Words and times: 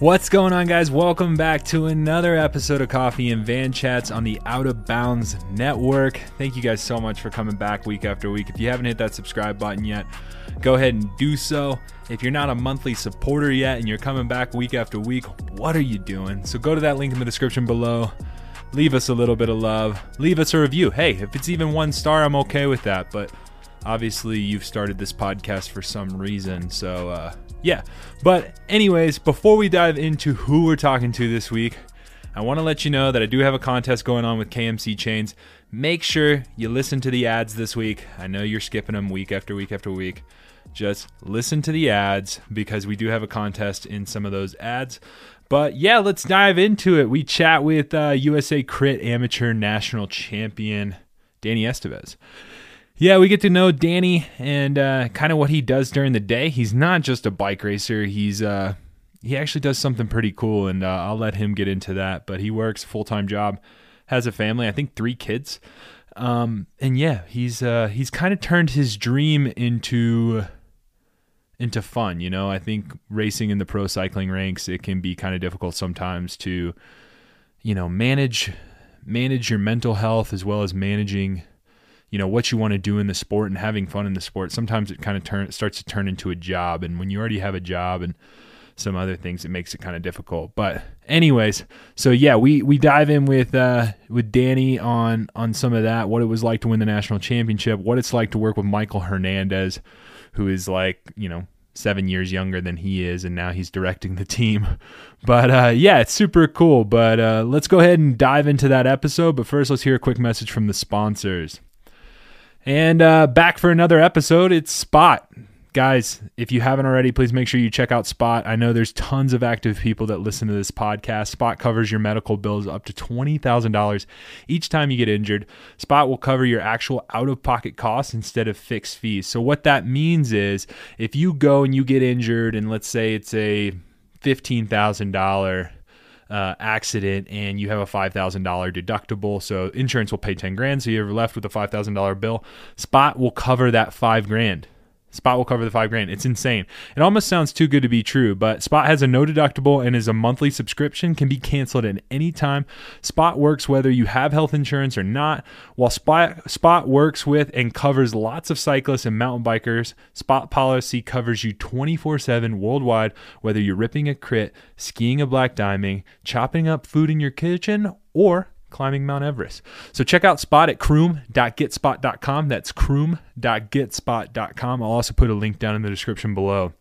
What's 0.00 0.30
going 0.30 0.54
on, 0.54 0.66
guys? 0.66 0.90
Welcome 0.90 1.36
back 1.36 1.62
to 1.64 1.88
another 1.88 2.34
episode 2.34 2.80
of 2.80 2.88
Coffee 2.88 3.32
and 3.32 3.44
Van 3.44 3.70
Chats 3.70 4.10
on 4.10 4.24
the 4.24 4.40
Out 4.46 4.66
of 4.66 4.86
Bounds 4.86 5.36
Network. 5.50 6.16
Thank 6.38 6.56
you 6.56 6.62
guys 6.62 6.80
so 6.80 6.98
much 6.98 7.20
for 7.20 7.28
coming 7.28 7.54
back 7.54 7.84
week 7.84 8.06
after 8.06 8.30
week. 8.30 8.48
If 8.48 8.58
you 8.58 8.70
haven't 8.70 8.86
hit 8.86 8.96
that 8.96 9.14
subscribe 9.14 9.58
button 9.58 9.84
yet, 9.84 10.06
go 10.62 10.76
ahead 10.76 10.94
and 10.94 11.14
do 11.18 11.36
so. 11.36 11.78
If 12.08 12.22
you're 12.22 12.32
not 12.32 12.48
a 12.48 12.54
monthly 12.54 12.94
supporter 12.94 13.52
yet 13.52 13.76
and 13.76 13.86
you're 13.86 13.98
coming 13.98 14.26
back 14.26 14.54
week 14.54 14.72
after 14.72 14.98
week, 14.98 15.26
what 15.58 15.76
are 15.76 15.82
you 15.82 15.98
doing? 15.98 16.46
So 16.46 16.58
go 16.58 16.74
to 16.74 16.80
that 16.80 16.96
link 16.96 17.12
in 17.12 17.18
the 17.18 17.26
description 17.26 17.66
below. 17.66 18.10
Leave 18.72 18.94
us 18.94 19.10
a 19.10 19.14
little 19.14 19.36
bit 19.36 19.50
of 19.50 19.58
love. 19.58 20.00
Leave 20.18 20.38
us 20.38 20.54
a 20.54 20.58
review. 20.58 20.90
Hey, 20.90 21.10
if 21.12 21.36
it's 21.36 21.50
even 21.50 21.74
one 21.74 21.92
star, 21.92 22.24
I'm 22.24 22.36
okay 22.36 22.66
with 22.66 22.82
that. 22.84 23.10
But 23.10 23.30
obviously, 23.84 24.38
you've 24.38 24.64
started 24.64 24.98
this 24.98 25.12
podcast 25.12 25.70
for 25.70 25.82
some 25.82 26.16
reason. 26.16 26.70
So, 26.70 27.08
uh, 27.08 27.34
yeah. 27.62 27.82
But, 28.22 28.60
anyways, 28.68 29.18
before 29.18 29.56
we 29.56 29.68
dive 29.68 29.98
into 29.98 30.34
who 30.34 30.64
we're 30.64 30.76
talking 30.76 31.12
to 31.12 31.28
this 31.28 31.50
week, 31.50 31.76
I 32.34 32.42
want 32.42 32.58
to 32.58 32.62
let 32.62 32.84
you 32.84 32.90
know 32.90 33.10
that 33.10 33.22
I 33.22 33.26
do 33.26 33.40
have 33.40 33.54
a 33.54 33.58
contest 33.58 34.04
going 34.04 34.24
on 34.24 34.38
with 34.38 34.50
KMC 34.50 34.96
Chains. 34.96 35.34
Make 35.72 36.02
sure 36.02 36.44
you 36.56 36.68
listen 36.68 37.00
to 37.00 37.10
the 37.10 37.26
ads 37.26 37.54
this 37.54 37.74
week. 37.74 38.04
I 38.18 38.26
know 38.26 38.42
you're 38.42 38.60
skipping 38.60 38.94
them 38.94 39.08
week 39.10 39.32
after 39.32 39.54
week 39.54 39.72
after 39.72 39.90
week. 39.90 40.22
Just 40.72 41.08
listen 41.22 41.62
to 41.62 41.72
the 41.72 41.90
ads 41.90 42.40
because 42.52 42.86
we 42.86 42.94
do 42.94 43.08
have 43.08 43.22
a 43.22 43.26
contest 43.26 43.86
in 43.86 44.06
some 44.06 44.24
of 44.24 44.32
those 44.32 44.54
ads. 44.56 45.00
But 45.48 45.76
yeah, 45.76 45.98
let's 45.98 46.22
dive 46.22 46.58
into 46.58 46.98
it. 47.00 47.10
We 47.10 47.24
chat 47.24 47.64
with 47.64 47.92
uh, 47.92 48.10
USA 48.10 48.62
Crit 48.62 49.02
Amateur 49.02 49.52
National 49.52 50.06
Champion 50.06 50.94
Danny 51.40 51.64
Estevez. 51.64 52.16
Yeah, 53.00 53.16
we 53.16 53.28
get 53.28 53.40
to 53.40 53.48
know 53.48 53.72
Danny 53.72 54.26
and 54.38 54.78
uh, 54.78 55.08
kind 55.08 55.32
of 55.32 55.38
what 55.38 55.48
he 55.48 55.62
does 55.62 55.90
during 55.90 56.12
the 56.12 56.20
day. 56.20 56.50
He's 56.50 56.74
not 56.74 57.00
just 57.00 57.24
a 57.24 57.30
bike 57.30 57.64
racer. 57.64 58.04
He's 58.04 58.42
uh, 58.42 58.74
he 59.22 59.38
actually 59.38 59.62
does 59.62 59.78
something 59.78 60.06
pretty 60.06 60.32
cool, 60.32 60.66
and 60.68 60.84
uh, 60.84 60.86
I'll 60.86 61.16
let 61.16 61.36
him 61.36 61.54
get 61.54 61.66
into 61.66 61.94
that. 61.94 62.26
But 62.26 62.40
he 62.40 62.50
works 62.50 62.84
full 62.84 63.04
time 63.04 63.26
job, 63.26 63.58
has 64.08 64.26
a 64.26 64.32
family. 64.32 64.68
I 64.68 64.72
think 64.72 64.96
three 64.96 65.14
kids, 65.14 65.60
um, 66.14 66.66
and 66.78 66.98
yeah, 66.98 67.22
he's 67.26 67.62
uh, 67.62 67.88
he's 67.88 68.10
kind 68.10 68.34
of 68.34 68.40
turned 68.42 68.70
his 68.70 68.98
dream 68.98 69.46
into 69.46 70.42
into 71.58 71.80
fun. 71.80 72.20
You 72.20 72.28
know, 72.28 72.50
I 72.50 72.58
think 72.58 72.98
racing 73.08 73.48
in 73.48 73.56
the 73.56 73.64
pro 73.64 73.86
cycling 73.86 74.30
ranks 74.30 74.68
it 74.68 74.82
can 74.82 75.00
be 75.00 75.16
kind 75.16 75.34
of 75.34 75.40
difficult 75.40 75.74
sometimes 75.74 76.36
to, 76.36 76.74
you 77.62 77.74
know, 77.74 77.88
manage 77.88 78.52
manage 79.06 79.48
your 79.48 79.58
mental 79.58 79.94
health 79.94 80.34
as 80.34 80.44
well 80.44 80.62
as 80.62 80.74
managing 80.74 81.44
you 82.10 82.18
know 82.18 82.28
what 82.28 82.50
you 82.50 82.58
want 82.58 82.72
to 82.72 82.78
do 82.78 82.98
in 82.98 83.06
the 83.06 83.14
sport 83.14 83.50
and 83.50 83.58
having 83.58 83.86
fun 83.86 84.06
in 84.06 84.14
the 84.14 84.20
sport 84.20 84.52
sometimes 84.52 84.90
it 84.90 85.00
kind 85.00 85.16
of 85.16 85.24
turn 85.24 85.50
starts 85.52 85.78
to 85.78 85.84
turn 85.84 86.08
into 86.08 86.30
a 86.30 86.34
job. 86.34 86.82
And 86.82 86.98
when 86.98 87.10
you 87.10 87.18
already 87.18 87.38
have 87.38 87.54
a 87.54 87.60
job 87.60 88.02
and 88.02 88.14
some 88.76 88.96
other 88.96 89.16
things 89.16 89.44
it 89.44 89.50
makes 89.50 89.74
it 89.74 89.80
kind 89.80 89.96
of 89.96 90.02
difficult. 90.02 90.54
But 90.54 90.82
anyways 91.06 91.64
so 91.96 92.10
yeah 92.10 92.36
we 92.36 92.62
we 92.62 92.78
dive 92.78 93.10
in 93.10 93.24
with 93.24 93.54
uh 93.54 93.92
with 94.08 94.30
danny 94.30 94.78
on 94.78 95.28
on 95.34 95.52
some 95.52 95.72
of 95.72 95.82
that 95.82 96.08
what 96.08 96.22
it 96.22 96.26
was 96.26 96.44
like 96.44 96.60
to 96.60 96.68
win 96.68 96.78
the 96.78 96.86
national 96.86 97.18
championship 97.18 97.80
what 97.80 97.98
it's 97.98 98.12
like 98.12 98.30
to 98.30 98.38
work 98.38 98.56
with 98.56 98.64
michael 98.64 99.00
hernandez 99.00 99.80
who 100.34 100.46
is 100.46 100.68
like 100.68 101.12
you 101.16 101.28
know 101.28 101.48
seven 101.74 102.06
years 102.08 102.30
younger 102.30 102.60
than 102.60 102.76
he 102.76 103.04
is 103.04 103.24
and 103.24 103.34
now 103.34 103.52
he's 103.52 103.70
directing 103.70 104.16
the 104.16 104.24
team. 104.24 104.66
But 105.26 105.50
uh 105.50 105.72
yeah 105.74 105.98
it's 105.98 106.14
super 106.14 106.48
cool. 106.48 106.84
But 106.84 107.20
uh 107.20 107.44
let's 107.46 107.68
go 107.68 107.80
ahead 107.80 107.98
and 107.98 108.16
dive 108.16 108.46
into 108.46 108.68
that 108.68 108.86
episode. 108.86 109.36
But 109.36 109.46
first 109.46 109.68
let's 109.68 109.82
hear 109.82 109.96
a 109.96 109.98
quick 109.98 110.18
message 110.18 110.50
from 110.50 110.66
the 110.66 110.72
sponsors 110.72 111.60
and 112.64 113.02
uh, 113.02 113.26
back 113.26 113.58
for 113.58 113.70
another 113.70 114.00
episode. 114.00 114.52
It's 114.52 114.72
Spot. 114.72 115.26
Guys, 115.72 116.20
if 116.36 116.50
you 116.50 116.60
haven't 116.60 116.86
already, 116.86 117.12
please 117.12 117.32
make 117.32 117.46
sure 117.46 117.60
you 117.60 117.70
check 117.70 117.92
out 117.92 118.04
Spot. 118.04 118.44
I 118.44 118.56
know 118.56 118.72
there's 118.72 118.92
tons 118.92 119.32
of 119.32 119.44
active 119.44 119.78
people 119.78 120.04
that 120.08 120.18
listen 120.18 120.48
to 120.48 120.54
this 120.54 120.72
podcast. 120.72 121.28
Spot 121.28 121.60
covers 121.60 121.92
your 121.92 122.00
medical 122.00 122.36
bills 122.36 122.66
up 122.66 122.84
to 122.86 122.92
$20,000 122.92 124.06
each 124.48 124.68
time 124.68 124.90
you 124.90 124.96
get 124.96 125.08
injured. 125.08 125.46
Spot 125.76 126.08
will 126.08 126.18
cover 126.18 126.44
your 126.44 126.60
actual 126.60 127.06
out 127.14 127.28
of 127.28 127.42
pocket 127.42 127.76
costs 127.76 128.14
instead 128.14 128.48
of 128.48 128.56
fixed 128.56 128.98
fees. 128.98 129.28
So, 129.28 129.40
what 129.40 129.62
that 129.62 129.86
means 129.86 130.32
is 130.32 130.66
if 130.98 131.14
you 131.14 131.34
go 131.34 131.62
and 131.62 131.72
you 131.72 131.84
get 131.84 132.02
injured, 132.02 132.56
and 132.56 132.68
let's 132.68 132.88
say 132.88 133.14
it's 133.14 133.32
a 133.32 133.72
$15,000 134.22 135.70
uh, 136.30 136.54
accident 136.60 137.26
and 137.30 137.60
you 137.60 137.68
have 137.68 137.80
a 137.80 137.84
$5,000 137.84 138.12
deductible. 138.74 139.42
So 139.42 139.68
insurance 139.68 140.10
will 140.10 140.18
pay 140.18 140.34
10 140.34 140.54
grand. 140.54 140.82
So 140.82 140.90
you're 140.90 141.12
left 141.12 141.34
with 141.34 141.44
a 141.44 141.48
$5,000 141.48 142.20
bill. 142.20 142.44
Spot 142.76 143.18
will 143.18 143.32
cover 143.32 143.70
that 143.70 143.92
five 143.92 144.28
grand. 144.28 144.68
Spot 145.10 145.36
will 145.36 145.44
cover 145.44 145.64
the 145.64 145.70
five 145.70 145.90
grand. 145.90 146.10
It's 146.10 146.24
insane. 146.24 146.66
It 146.96 147.02
almost 147.02 147.26
sounds 147.26 147.52
too 147.52 147.66
good 147.66 147.82
to 147.82 147.88
be 147.88 148.02
true, 148.02 148.34
but 148.34 148.62
Spot 148.62 148.86
has 148.86 149.02
a 149.02 149.06
no 149.06 149.24
deductible 149.24 149.84
and 149.84 149.96
is 149.96 150.08
a 150.08 150.12
monthly 150.12 150.50
subscription, 150.50 151.14
can 151.14 151.28
be 151.28 151.36
canceled 151.36 151.84
at 151.84 152.02
any 152.10 152.30
time. 152.30 152.64
Spot 153.02 153.38
works 153.38 153.68
whether 153.68 153.90
you 153.90 154.06
have 154.06 154.32
health 154.32 154.54
insurance 154.54 154.96
or 154.96 155.02
not. 155.02 155.44
While 155.74 155.90
Spot, 155.90 156.48
Spot 156.48 156.88
works 156.88 157.26
with 157.26 157.50
and 157.54 157.74
covers 157.74 158.14
lots 158.14 158.50
of 158.50 158.58
cyclists 158.58 159.06
and 159.06 159.18
mountain 159.18 159.44
bikers, 159.44 159.94
Spot 160.12 160.50
policy 160.50 161.02
covers 161.02 161.42
you 161.44 161.52
24 161.52 162.18
7 162.18 162.60
worldwide, 162.60 163.12
whether 163.40 163.60
you're 163.60 163.76
ripping 163.76 164.08
a 164.08 164.14
crit, 164.14 164.54
skiing 164.76 165.20
a 165.20 165.26
black 165.26 165.54
diamond, 165.54 166.04
chopping 166.24 166.68
up 166.68 166.86
food 166.86 167.10
in 167.10 167.20
your 167.20 167.30
kitchen, 167.30 167.94
or 168.12 168.48
climbing 168.70 169.04
Mount 169.04 169.24
Everest. 169.24 169.62
So 169.92 170.04
check 170.04 170.24
out 170.24 170.40
Spot 170.40 170.70
at 170.70 170.78
croom.getspot.com. 170.78 172.48
That's 172.48 172.72
croom.getspot.com. 172.72 174.82
I'll 174.82 174.90
also 174.90 175.12
put 175.12 175.28
a 175.30 175.34
link 175.34 175.58
down 175.58 175.74
in 175.74 175.82
the 175.82 175.90
description 175.90 176.34
below. 176.34 176.72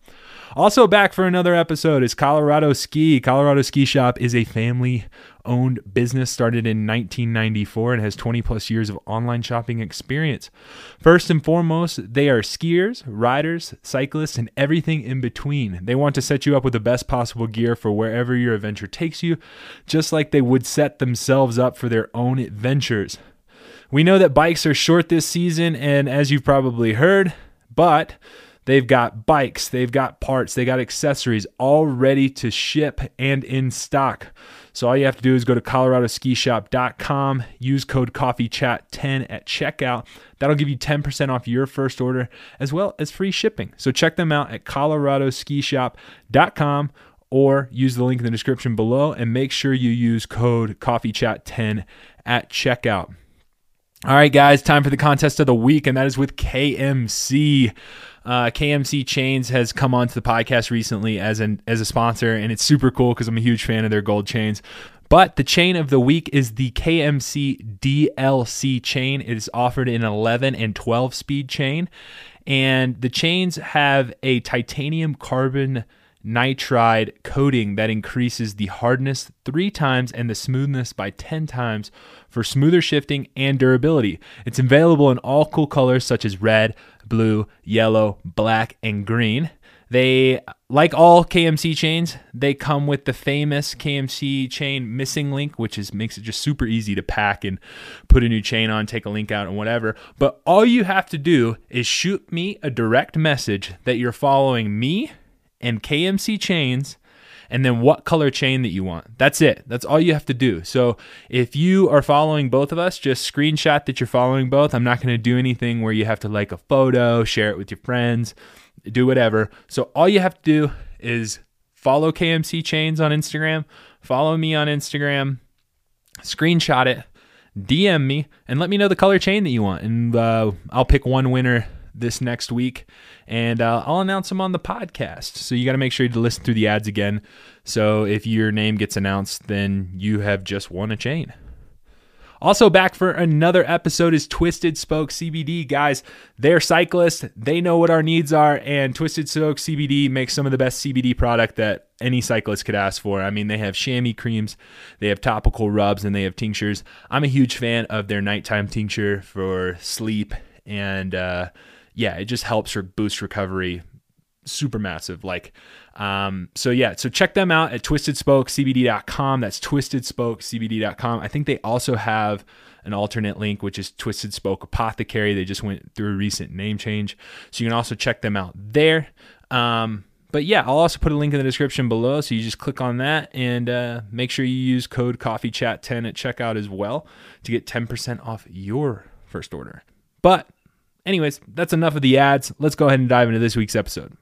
Also, 0.59 0.87
back 0.87 1.13
for 1.13 1.25
another 1.25 1.55
episode 1.55 2.03
is 2.03 2.13
Colorado 2.13 2.73
Ski. 2.73 3.21
Colorado 3.21 3.61
Ski 3.61 3.85
Shop 3.85 4.19
is 4.19 4.35
a 4.35 4.43
family 4.43 5.05
owned 5.45 5.79
business 5.93 6.29
started 6.29 6.67
in 6.67 6.85
1994 6.85 7.93
and 7.93 8.03
has 8.03 8.13
20 8.17 8.41
plus 8.41 8.69
years 8.69 8.89
of 8.89 8.99
online 9.05 9.41
shopping 9.41 9.79
experience. 9.79 10.51
First 10.99 11.29
and 11.29 11.41
foremost, 11.41 12.13
they 12.13 12.27
are 12.27 12.41
skiers, 12.41 13.03
riders, 13.07 13.73
cyclists, 13.83 14.37
and 14.37 14.51
everything 14.57 15.01
in 15.01 15.21
between. 15.21 15.79
They 15.81 15.95
want 15.95 16.13
to 16.15 16.21
set 16.21 16.45
you 16.45 16.57
up 16.57 16.65
with 16.65 16.73
the 16.73 16.81
best 16.81 17.07
possible 17.07 17.47
gear 17.47 17.73
for 17.73 17.93
wherever 17.93 18.35
your 18.35 18.53
adventure 18.53 18.85
takes 18.85 19.23
you, 19.23 19.37
just 19.85 20.11
like 20.11 20.31
they 20.31 20.41
would 20.41 20.65
set 20.65 20.99
themselves 20.99 21.57
up 21.57 21.77
for 21.77 21.87
their 21.87 22.09
own 22.13 22.37
adventures. 22.37 23.17
We 23.91 24.03
know 24.03 24.17
that 24.17 24.33
bikes 24.33 24.65
are 24.65 24.73
short 24.73 25.07
this 25.07 25.25
season, 25.25 25.77
and 25.77 26.09
as 26.09 26.31
you've 26.31 26.43
probably 26.43 26.95
heard, 26.95 27.31
but 27.73 28.17
They've 28.65 28.85
got 28.85 29.25
bikes, 29.25 29.67
they've 29.67 29.91
got 29.91 30.19
parts, 30.19 30.53
they 30.53 30.65
got 30.65 30.79
accessories 30.79 31.47
all 31.57 31.87
ready 31.87 32.29
to 32.29 32.51
ship 32.51 33.01
and 33.17 33.43
in 33.43 33.71
stock. 33.71 34.27
So 34.73 34.87
all 34.87 34.95
you 34.95 35.05
have 35.05 35.15
to 35.15 35.23
do 35.23 35.33
is 35.35 35.43
go 35.43 35.55
to 35.55 35.61
coloradoskishop.com, 35.61 37.43
use 37.57 37.83
code 37.83 38.13
coffeechat10 38.13 39.25
at 39.29 39.47
checkout. 39.47 40.05
That'll 40.37 40.55
give 40.55 40.69
you 40.69 40.77
10% 40.77 41.29
off 41.29 41.47
your 41.47 41.65
first 41.65 41.99
order 41.99 42.29
as 42.59 42.71
well 42.71 42.93
as 42.99 43.09
free 43.11 43.31
shipping. 43.31 43.73
So 43.77 43.91
check 43.91 44.15
them 44.15 44.31
out 44.31 44.51
at 44.51 44.65
coloradoskishop.com 44.65 46.91
or 47.31 47.69
use 47.71 47.95
the 47.95 48.03
link 48.03 48.19
in 48.19 48.25
the 48.25 48.31
description 48.31 48.75
below 48.75 49.11
and 49.11 49.33
make 49.33 49.51
sure 49.51 49.73
you 49.73 49.89
use 49.89 50.25
code 50.25 50.79
coffeechat10 50.79 51.85
at 52.25 52.49
checkout. 52.49 53.13
All 54.05 54.15
right, 54.15 54.31
guys, 54.31 54.61
time 54.61 54.81
for 54.81 54.89
the 54.89 54.95
contest 54.95 55.41
of 55.41 55.45
the 55.45 55.53
week, 55.53 55.85
and 55.85 55.97
that 55.97 56.07
is 56.07 56.17
with 56.17 56.37
KMC. 56.37 57.73
Uh, 58.29 58.51
KMC 58.51 59.07
Chains 59.07 59.49
has 59.49 59.73
come 59.73 59.95
onto 59.95 60.13
the 60.13 60.21
podcast 60.21 60.69
recently 60.69 61.19
as 61.19 61.39
an 61.39 61.63
as 61.65 61.81
a 61.81 61.85
sponsor, 61.85 62.35
and 62.35 62.51
it's 62.51 62.63
super 62.63 62.91
cool 62.91 63.15
because 63.15 63.27
I'm 63.27 63.37
a 63.37 63.41
huge 63.41 63.65
fan 63.65 63.85
of 63.85 63.89
their 63.89 64.03
gold 64.03 64.27
chains. 64.27 64.61
But 65.09 65.35
the 65.35 65.43
chain 65.43 65.75
of 65.75 65.89
the 65.89 65.99
week 65.99 66.29
is 66.31 66.51
the 66.51 66.69
KMC 66.69 67.79
DLC 67.79 68.83
chain. 68.83 69.21
It 69.21 69.35
is 69.35 69.49
offered 69.51 69.89
in 69.89 70.03
11 70.03 70.53
and 70.53 70.75
12 70.75 71.15
speed 71.15 71.49
chain, 71.49 71.89
and 72.45 73.01
the 73.01 73.09
chains 73.09 73.55
have 73.55 74.13
a 74.21 74.41
titanium 74.41 75.15
carbon 75.15 75.85
nitride 76.23 77.13
coating 77.23 77.75
that 77.75 77.89
increases 77.89 78.55
the 78.55 78.65
hardness 78.67 79.31
three 79.45 79.71
times 79.71 80.11
and 80.11 80.29
the 80.29 80.35
smoothness 80.35 80.91
by 80.93 81.09
10 81.11 81.47
times 81.47 81.91
for 82.27 82.43
smoother 82.43 82.81
shifting 82.81 83.27
and 83.35 83.57
durability. 83.57 84.19
It's 84.45 84.59
available 84.59 85.09
in 85.11 85.17
all 85.19 85.45
cool 85.45 85.67
colors 85.67 86.03
such 86.03 86.25
as 86.25 86.41
red, 86.41 86.75
blue, 87.09 87.47
yellow, 87.63 88.19
black, 88.23 88.77
and 88.81 89.05
green. 89.05 89.49
They, 89.91 90.39
like 90.69 90.93
all 90.93 91.25
KMC 91.25 91.75
chains, 91.75 92.15
they 92.31 92.53
come 92.53 92.85
with 92.85 93.05
the 93.05 93.13
famous 93.13 93.73
KMC 93.73 94.49
chain 94.51 94.95
missing 94.95 95.31
link, 95.31 95.57
which 95.57 95.79
is 95.79 95.93
makes 95.93 96.15
it 96.15 96.21
just 96.21 96.41
super 96.41 96.65
easy 96.65 96.93
to 96.93 97.01
pack 97.01 97.43
and 97.43 97.59
put 98.07 98.23
a 98.23 98.29
new 98.29 98.41
chain 98.41 98.69
on, 98.69 98.85
take 98.85 99.07
a 99.07 99.09
link 99.09 99.31
out, 99.31 99.47
and 99.47 99.57
whatever. 99.57 99.95
But 100.19 100.41
all 100.45 100.63
you 100.63 100.83
have 100.83 101.07
to 101.07 101.17
do 101.17 101.57
is 101.69 101.87
shoot 101.87 102.31
me 102.31 102.59
a 102.61 102.69
direct 102.69 103.17
message 103.17 103.73
that 103.85 103.97
you're 103.97 104.11
following 104.11 104.79
me 104.79 105.11
and 105.59 105.81
KMC 105.81 106.39
chains 106.39 106.97
and 107.49 107.65
then 107.65 107.81
what 107.81 108.05
color 108.05 108.29
chain 108.29 108.61
that 108.61 108.69
you 108.69 108.83
want. 108.83 109.17
That's 109.17 109.41
it. 109.41 109.63
That's 109.67 109.85
all 109.85 109.99
you 109.99 110.13
have 110.13 110.25
to 110.25 110.33
do. 110.33 110.63
So 110.63 110.97
if 111.29 111.55
you 111.55 111.89
are 111.89 112.01
following 112.01 112.49
both 112.49 112.71
of 112.71 112.77
us, 112.77 112.99
just 112.99 113.31
screenshot 113.31 113.85
that 113.85 113.99
you're 113.99 114.07
following 114.07 114.49
both. 114.49 114.73
I'm 114.73 114.83
not 114.83 114.97
going 115.01 115.13
to 115.13 115.17
do 115.17 115.37
anything 115.37 115.81
where 115.81 115.93
you 115.93 116.05
have 116.05 116.19
to 116.21 116.29
like 116.29 116.51
a 116.51 116.57
photo, 116.57 117.23
share 117.23 117.49
it 117.49 117.57
with 117.57 117.71
your 117.71 117.79
friends, 117.79 118.35
do 118.83 119.05
whatever. 119.05 119.49
So 119.67 119.83
all 119.95 120.07
you 120.07 120.19
have 120.19 120.35
to 120.35 120.41
do 120.41 120.71
is 120.99 121.39
follow 121.73 122.11
KMC 122.11 122.63
Chains 122.63 123.01
on 123.01 123.11
Instagram, 123.11 123.65
follow 124.01 124.37
me 124.37 124.53
on 124.53 124.67
Instagram, 124.67 125.39
screenshot 126.21 126.85
it, 126.85 127.03
DM 127.57 128.05
me, 128.05 128.27
and 128.47 128.59
let 128.59 128.69
me 128.69 128.77
know 128.77 128.87
the 128.87 128.95
color 128.95 129.19
chain 129.19 129.43
that 129.43 129.49
you 129.49 129.63
want. 129.63 129.83
And 129.83 130.15
uh, 130.15 130.51
I'll 130.69 130.85
pick 130.85 131.05
one 131.05 131.31
winner 131.31 131.67
this 131.93 132.21
next 132.21 132.51
week 132.51 132.85
and 133.27 133.61
uh, 133.61 133.83
I'll 133.85 134.01
announce 134.01 134.29
them 134.29 134.41
on 134.41 134.51
the 134.51 134.59
podcast. 134.59 135.35
So 135.35 135.55
you 135.55 135.65
got 135.65 135.73
to 135.73 135.77
make 135.77 135.91
sure 135.91 136.07
to 136.07 136.19
listen 136.19 136.43
through 136.43 136.55
the 136.55 136.67
ads 136.67 136.87
again. 136.87 137.21
So 137.63 138.05
if 138.05 138.25
your 138.25 138.51
name 138.51 138.75
gets 138.75 138.97
announced, 138.97 139.47
then 139.47 139.91
you 139.95 140.19
have 140.21 140.43
just 140.43 140.71
won 140.71 140.91
a 140.91 140.97
chain. 140.97 141.33
Also, 142.41 142.69
back 142.69 142.95
for 142.95 143.11
another 143.11 143.69
episode 143.69 144.13
is 144.13 144.25
Twisted 144.25 144.77
Spoke 144.77 145.11
CBD. 145.11 145.67
Guys, 145.67 146.03
they're 146.37 146.61
cyclists. 146.61 147.25
They 147.35 147.59
know 147.59 147.77
what 147.77 147.89
our 147.89 148.01
needs 148.01 148.31
are, 148.31 148.61
and 148.63 148.95
Twisted 148.95 149.27
Spoke 149.27 149.57
CBD 149.57 150.09
makes 150.09 150.33
some 150.33 150.45
of 150.45 150.53
the 150.53 150.57
best 150.57 150.83
CBD 150.83 151.17
product 151.17 151.57
that 151.57 151.89
any 151.99 152.21
cyclist 152.21 152.63
could 152.63 152.75
ask 152.75 153.01
for. 153.01 153.21
I 153.21 153.29
mean, 153.29 153.47
they 153.47 153.57
have 153.57 153.75
chamois 153.75 154.13
creams, 154.13 154.55
they 154.99 155.09
have 155.09 155.19
topical 155.19 155.69
rubs, 155.69 156.05
and 156.05 156.15
they 156.15 156.23
have 156.23 156.37
tinctures. 156.37 156.85
I'm 157.11 157.25
a 157.25 157.27
huge 157.27 157.57
fan 157.57 157.85
of 157.87 158.07
their 158.07 158.21
nighttime 158.21 158.69
tincture 158.69 159.21
for 159.21 159.75
sleep, 159.81 160.33
and 160.65 161.13
uh, 161.13 161.49
yeah, 161.99 162.15
it 162.15 162.25
just 162.25 162.45
helps 162.45 162.77
or 162.77 162.81
boost 162.81 163.21
recovery 163.21 163.81
super 164.45 164.79
massive. 164.79 165.25
Like, 165.25 165.51
um, 165.95 166.47
so 166.55 166.69
yeah, 166.69 166.95
so 166.95 167.09
check 167.09 167.33
them 167.33 167.51
out 167.51 167.73
at 167.73 167.83
twistedspokecbd.com. 167.83 169.41
That's 169.41 169.59
twistedspokecbd.com. 169.59 171.19
I 171.19 171.27
think 171.27 171.45
they 171.45 171.59
also 171.59 171.95
have 171.95 172.45
an 172.85 172.93
alternate 172.93 173.37
link, 173.37 173.61
which 173.61 173.77
is 173.77 173.91
Twisted 173.91 174.33
Spoke 174.33 174.63
Apothecary. 174.63 175.33
They 175.33 175.43
just 175.43 175.61
went 175.61 175.93
through 175.93 176.13
a 176.13 176.15
recent 176.15 176.53
name 176.53 176.77
change. 176.77 177.17
So 177.51 177.65
you 177.65 177.69
can 177.69 177.75
also 177.75 177.95
check 177.95 178.21
them 178.21 178.37
out 178.37 178.53
there. 178.55 179.09
Um, 179.51 180.05
but 180.31 180.45
yeah, 180.45 180.61
I'll 180.61 180.77
also 180.77 180.99
put 180.99 181.11
a 181.11 181.17
link 181.17 181.33
in 181.33 181.37
the 181.37 181.43
description 181.43 181.89
below. 181.89 182.21
So 182.21 182.33
you 182.33 182.41
just 182.41 182.59
click 182.59 182.79
on 182.79 182.95
that 182.97 183.29
and 183.33 183.69
uh, 183.69 184.01
make 184.09 184.31
sure 184.31 184.45
you 184.45 184.55
use 184.55 184.87
code 184.87 185.19
CoffeeChat10 185.19 186.07
at 186.07 186.15
checkout 186.15 186.55
as 186.55 186.69
well 186.69 187.05
to 187.43 187.51
get 187.51 187.65
10% 187.65 188.25
off 188.25 188.47
your 188.49 189.03
first 189.25 189.53
order. 189.53 189.83
But, 190.21 190.47
anyways, 191.09 191.41
that's 191.53 191.73
enough 191.73 191.95
of 191.95 192.03
the 192.03 192.17
ads. 192.19 192.53
Let's 192.59 192.75
go 192.75 192.87
ahead 192.87 192.99
and 192.99 193.09
dive 193.09 193.27
into 193.27 193.39
this 193.39 193.55
week's 193.55 193.75
episode. 193.75 194.15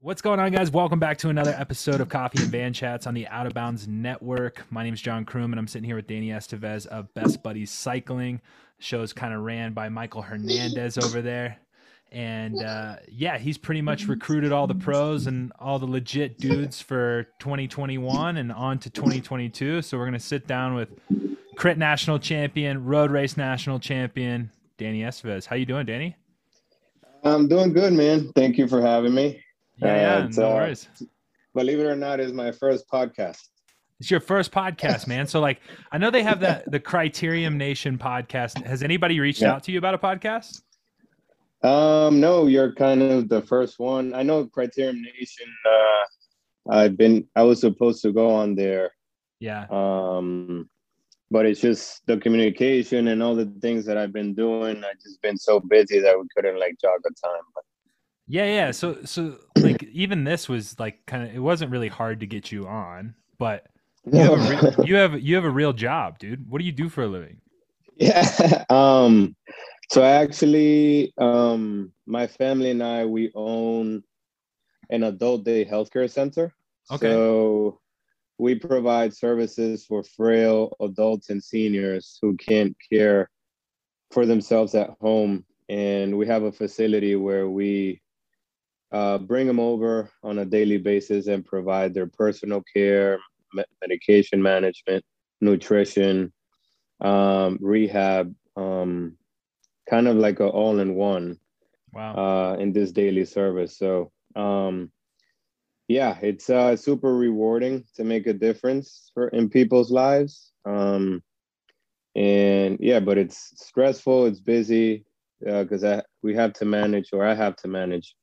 What's 0.00 0.20
going 0.20 0.40
on, 0.40 0.50
guys? 0.50 0.68
Welcome 0.72 0.98
back 0.98 1.18
to 1.18 1.28
another 1.28 1.54
episode 1.56 2.00
of 2.00 2.08
Coffee 2.08 2.42
and 2.42 2.50
Van 2.50 2.72
Chats 2.72 3.06
on 3.06 3.14
the 3.14 3.28
Out 3.28 3.46
of 3.46 3.54
Bounds 3.54 3.86
Network. 3.86 4.66
My 4.68 4.82
name 4.82 4.94
is 4.94 5.00
John 5.00 5.24
Croom, 5.24 5.52
and 5.52 5.60
I'm 5.60 5.68
sitting 5.68 5.86
here 5.86 5.94
with 5.94 6.08
Danny 6.08 6.30
Estevez 6.30 6.86
of 6.86 7.14
Best 7.14 7.40
Buddies 7.40 7.70
Cycling. 7.70 8.40
The 8.78 8.82
show's 8.82 9.12
kind 9.12 9.32
of 9.32 9.42
ran 9.42 9.74
by 9.74 9.88
Michael 9.88 10.22
Hernandez 10.22 10.98
over 10.98 11.22
there. 11.22 11.56
And 12.10 12.60
uh, 12.60 12.96
yeah, 13.08 13.38
he's 13.38 13.56
pretty 13.56 13.80
much 13.80 14.08
recruited 14.08 14.50
all 14.50 14.66
the 14.66 14.74
pros 14.74 15.28
and 15.28 15.52
all 15.60 15.78
the 15.78 15.86
legit 15.86 16.36
dudes 16.36 16.82
for 16.82 17.28
2021 17.38 18.36
and 18.36 18.50
on 18.50 18.80
to 18.80 18.90
2022. 18.90 19.82
So 19.82 19.96
we're 19.96 20.04
going 20.04 20.14
to 20.14 20.18
sit 20.20 20.48
down 20.48 20.74
with 20.74 20.88
Crit 21.56 21.78
National 21.78 22.18
Champion, 22.18 22.84
Road 22.84 23.12
Race 23.12 23.36
National 23.36 23.78
Champion, 23.78 24.50
Danny 24.78 25.02
Estevez. 25.02 25.46
How 25.46 25.56
you 25.56 25.66
doing, 25.66 25.86
Danny? 25.86 26.16
I'm 27.24 27.48
doing 27.48 27.72
good, 27.72 27.92
man. 27.92 28.32
Thank 28.34 28.58
you 28.58 28.66
for 28.66 28.80
having 28.80 29.14
me. 29.14 29.42
Yeah, 29.76 30.22
yeah 30.22 30.28
no 30.36 30.50
uh, 30.50 30.54
worries. 30.54 30.88
Believe 31.54 31.80
it 31.80 31.86
or 31.86 31.96
not, 31.96 32.20
is 32.20 32.32
my 32.32 32.50
first 32.50 32.88
podcast. 32.88 33.48
It's 34.00 34.10
your 34.10 34.20
first 34.20 34.50
podcast, 34.50 35.06
man. 35.06 35.26
So 35.26 35.40
like 35.40 35.60
I 35.92 35.98
know 35.98 36.10
they 36.10 36.24
have 36.24 36.40
that 36.40 36.68
the 36.70 36.80
Criterium 36.80 37.54
Nation 37.54 37.98
podcast. 37.98 38.64
Has 38.64 38.82
anybody 38.82 39.20
reached 39.20 39.42
yeah. 39.42 39.52
out 39.52 39.62
to 39.64 39.72
you 39.72 39.78
about 39.78 39.94
a 39.94 39.98
podcast? 39.98 40.62
Um, 41.62 42.18
no, 42.18 42.46
you're 42.46 42.72
kind 42.72 43.02
of 43.02 43.28
the 43.28 43.42
first 43.42 43.78
one. 43.78 44.12
I 44.14 44.24
know 44.24 44.46
Criterium 44.46 45.00
Nation. 45.00 45.46
Uh, 45.64 46.72
I've 46.74 46.96
been. 46.96 47.28
I 47.36 47.42
was 47.42 47.60
supposed 47.60 48.02
to 48.02 48.12
go 48.12 48.30
on 48.30 48.56
there. 48.56 48.90
Yeah. 49.38 49.66
Um, 49.70 50.68
but 51.32 51.46
it's 51.46 51.62
just 51.62 52.06
the 52.06 52.18
communication 52.18 53.08
and 53.08 53.22
all 53.22 53.34
the 53.34 53.50
things 53.62 53.86
that 53.86 53.96
I've 53.96 54.12
been 54.12 54.34
doing. 54.34 54.84
I've 54.84 55.00
just 55.02 55.20
been 55.22 55.38
so 55.38 55.58
busy 55.60 55.98
that 55.98 56.16
we 56.18 56.26
couldn't 56.36 56.60
like 56.60 56.78
jog 56.78 57.00
the 57.02 57.10
time. 57.24 57.40
But 57.54 57.64
yeah, 58.28 58.44
yeah. 58.44 58.70
So, 58.70 58.98
so 59.04 59.38
like 59.56 59.82
even 59.84 60.24
this 60.24 60.46
was 60.46 60.78
like 60.78 61.04
kind 61.06 61.24
of 61.26 61.34
it 61.34 61.38
wasn't 61.38 61.70
really 61.70 61.88
hard 61.88 62.20
to 62.20 62.26
get 62.26 62.52
you 62.52 62.68
on, 62.68 63.14
but 63.38 63.66
you 64.04 64.18
have, 64.18 64.78
re- 64.78 64.84
you 64.84 64.94
have 64.96 65.20
you 65.20 65.34
have 65.34 65.44
a 65.44 65.50
real 65.50 65.72
job, 65.72 66.18
dude. 66.18 66.48
What 66.50 66.58
do 66.58 66.66
you 66.66 66.72
do 66.72 66.90
for 66.90 67.02
a 67.02 67.08
living? 67.08 67.40
Yeah. 67.96 68.64
Um. 68.70 69.34
So 69.90 70.02
I 70.02 70.10
actually, 70.22 71.12
um, 71.18 71.92
my 72.06 72.26
family 72.26 72.70
and 72.70 72.82
I 72.82 73.04
we 73.04 73.30
own 73.34 74.02
an 74.90 75.02
adult 75.04 75.44
day 75.44 75.64
healthcare 75.64 76.10
center. 76.10 76.54
Okay. 76.90 77.08
So 77.08 77.80
we 78.42 78.56
provide 78.56 79.14
services 79.14 79.84
for 79.84 80.02
frail 80.02 80.76
adults 80.80 81.30
and 81.30 81.40
seniors 81.40 82.18
who 82.20 82.36
can't 82.36 82.76
care 82.92 83.30
for 84.10 84.26
themselves 84.26 84.74
at 84.74 84.90
home 85.00 85.44
and 85.68 86.18
we 86.18 86.26
have 86.26 86.42
a 86.42 86.50
facility 86.50 87.14
where 87.14 87.48
we 87.48 88.02
uh, 88.90 89.16
bring 89.16 89.46
them 89.46 89.60
over 89.60 90.10
on 90.24 90.40
a 90.40 90.44
daily 90.44 90.76
basis 90.76 91.28
and 91.28 91.44
provide 91.44 91.94
their 91.94 92.08
personal 92.08 92.60
care, 92.74 93.20
me- 93.54 93.72
medication 93.80 94.42
management, 94.42 95.04
nutrition, 95.40 96.32
um, 97.00 97.58
rehab, 97.60 98.34
um, 98.56 99.16
kind 99.88 100.08
of 100.08 100.16
like 100.16 100.40
a 100.40 100.48
all-in-one 100.48 101.38
wow. 101.92 102.14
uh, 102.16 102.56
in 102.56 102.72
this 102.72 102.90
daily 102.90 103.24
service. 103.24 103.78
So 103.78 104.10
um, 104.34 104.90
yeah, 105.92 106.16
it's 106.22 106.48
uh, 106.48 106.74
super 106.74 107.14
rewarding 107.14 107.84
to 107.96 108.04
make 108.04 108.26
a 108.26 108.32
difference 108.32 109.10
for 109.12 109.28
in 109.28 109.50
people's 109.50 109.90
lives. 109.90 110.52
Um, 110.64 111.22
and 112.16 112.78
yeah, 112.80 112.98
but 112.98 113.18
it's 113.18 113.52
stressful. 113.56 114.24
It's 114.26 114.40
busy 114.40 115.04
because 115.40 115.84
uh, 115.84 116.00
we 116.22 116.34
have 116.34 116.54
to 116.54 116.64
manage, 116.64 117.10
or 117.12 117.26
I 117.26 117.34
have 117.34 117.56
to 117.56 117.68
manage 117.68 118.14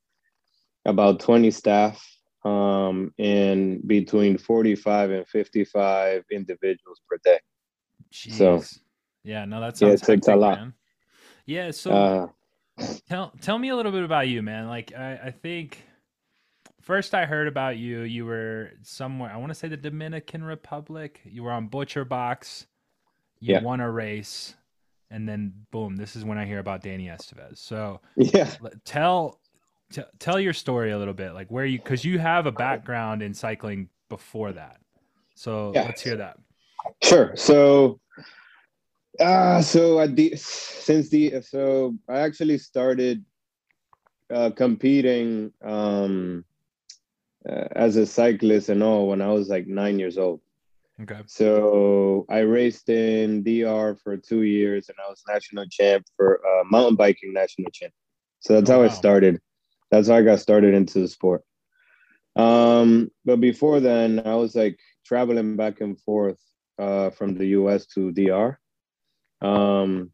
about 0.86 1.20
20 1.20 1.52
staff 1.52 2.04
um, 2.44 3.14
and 3.20 3.88
between 3.88 4.40
45 4.40 5.12
and 5.12 5.28
55 5.28 6.24
individuals 6.32 7.02
per 7.08 7.18
day. 7.24 7.40
Jeez. 8.12 8.34
So, 8.34 8.64
yeah, 9.24 9.46
no, 9.46 9.62
that 9.62 9.78
sounds 9.78 10.02
yeah, 10.08 10.16
it's, 10.16 10.28
a 10.28 10.36
lot. 10.36 10.58
Man. 10.58 10.74
Yeah, 11.46 11.70
so 11.70 11.92
uh, 11.92 12.28
tell 13.08 13.32
tell 13.42 13.60
me 13.60 13.70
a 13.70 13.76
little 13.76 13.92
bit 13.92 14.04
about 14.04 14.28
you, 14.28 14.42
man. 14.42 14.68
Like, 14.68 14.92
I, 14.96 15.20
I 15.26 15.32
think 15.32 15.84
first 16.89 17.13
I 17.13 17.27
heard 17.27 17.48
about 17.48 17.77
you, 17.77 18.01
you 18.01 18.25
were 18.25 18.72
somewhere. 18.81 19.31
I 19.31 19.38
want 19.38 19.51
to 19.51 19.53
say 19.53 19.67
the 19.67 19.77
Dominican 19.77 20.43
Republic. 20.43 21.22
You 21.24 21.43
were 21.43 21.51
on 21.51 21.67
Butcher 21.67 22.03
Box. 22.03 22.65
You 23.39 23.53
yeah. 23.53 23.62
won 23.62 23.79
a 23.79 23.89
race, 23.89 24.55
and 25.12 25.29
then 25.29 25.53
boom, 25.69 25.96
this 25.96 26.15
is 26.15 26.25
when 26.25 26.39
I 26.39 26.46
hear 26.46 26.58
about 26.58 26.81
Danny 26.81 27.05
Estevez. 27.05 27.60
So, 27.60 28.01
yeah, 28.17 28.51
tell 28.86 29.39
T- 29.91 30.01
tell 30.19 30.39
your 30.39 30.53
story 30.53 30.91
a 30.91 30.98
little 30.98 31.15
bit, 31.15 31.34
like 31.34 31.50
where 31.50 31.65
you, 31.65 31.79
because 31.79 32.05
you 32.05 32.19
have 32.19 32.46
a 32.46 32.51
background 32.51 33.24
in 33.24 33.34
cycling 33.34 33.89
before 34.08 34.51
that. 34.51 34.77
So 35.36 35.72
yeah. 35.74 35.86
let's 35.86 36.01
hear 36.01 36.15
that. 36.17 36.38
Sure. 37.01 37.36
So, 37.36 38.00
uh, 39.19 39.62
so 39.62 40.00
at 40.00 40.15
the 40.15 40.36
since 40.36 41.10
the 41.10 41.41
so 41.41 41.96
I 42.08 42.19
actually 42.19 42.60
started 42.60 43.25
uh, 44.31 44.51
competing 44.51 45.51
um, 45.63 46.46
uh, 47.48 47.67
as 47.72 47.96
a 47.96 48.05
cyclist 48.05 48.69
and 48.69 48.84
all 48.84 49.08
when 49.08 49.22
I 49.22 49.29
was 49.31 49.50
like 49.50 49.67
nine 49.67 50.00
years 50.00 50.17
old. 50.17 50.41
Okay. 51.01 51.22
So 51.27 52.25
I 52.29 52.39
raced 52.39 52.89
in 52.89 53.43
DR 53.43 53.96
for 54.03 54.17
two 54.17 54.41
years, 54.41 54.89
and 54.89 54.98
I 55.05 55.10
was 55.10 55.24
national 55.27 55.65
champ 55.69 56.05
for 56.17 56.41
uh, 56.46 56.63
mountain 56.65 56.96
biking 56.96 57.34
national 57.34 57.72
champ. 57.72 57.93
So 58.41 58.53
that's 58.53 58.69
oh, 58.69 58.74
how 58.74 58.79
wow. 58.79 58.86
I 58.86 58.89
started 58.89 59.39
that's 59.91 60.08
how 60.08 60.15
I 60.15 60.22
got 60.22 60.39
started 60.39 60.74
into 60.74 61.00
the 61.00 61.08
sport. 61.08 61.43
Um, 62.36 63.12
but 63.25 63.41
before 63.41 63.79
then, 63.79 64.22
I 64.25 64.36
was 64.36 64.55
like 64.55 64.79
traveling 65.05 65.55
back 65.55 65.81
and 65.81 66.00
forth 66.00 66.39
uh, 66.77 67.10
from 67.10 67.36
the 67.36 67.48
US 67.48 67.86
to 67.88 68.12
DR. 68.12 68.60
Um, 69.41 70.12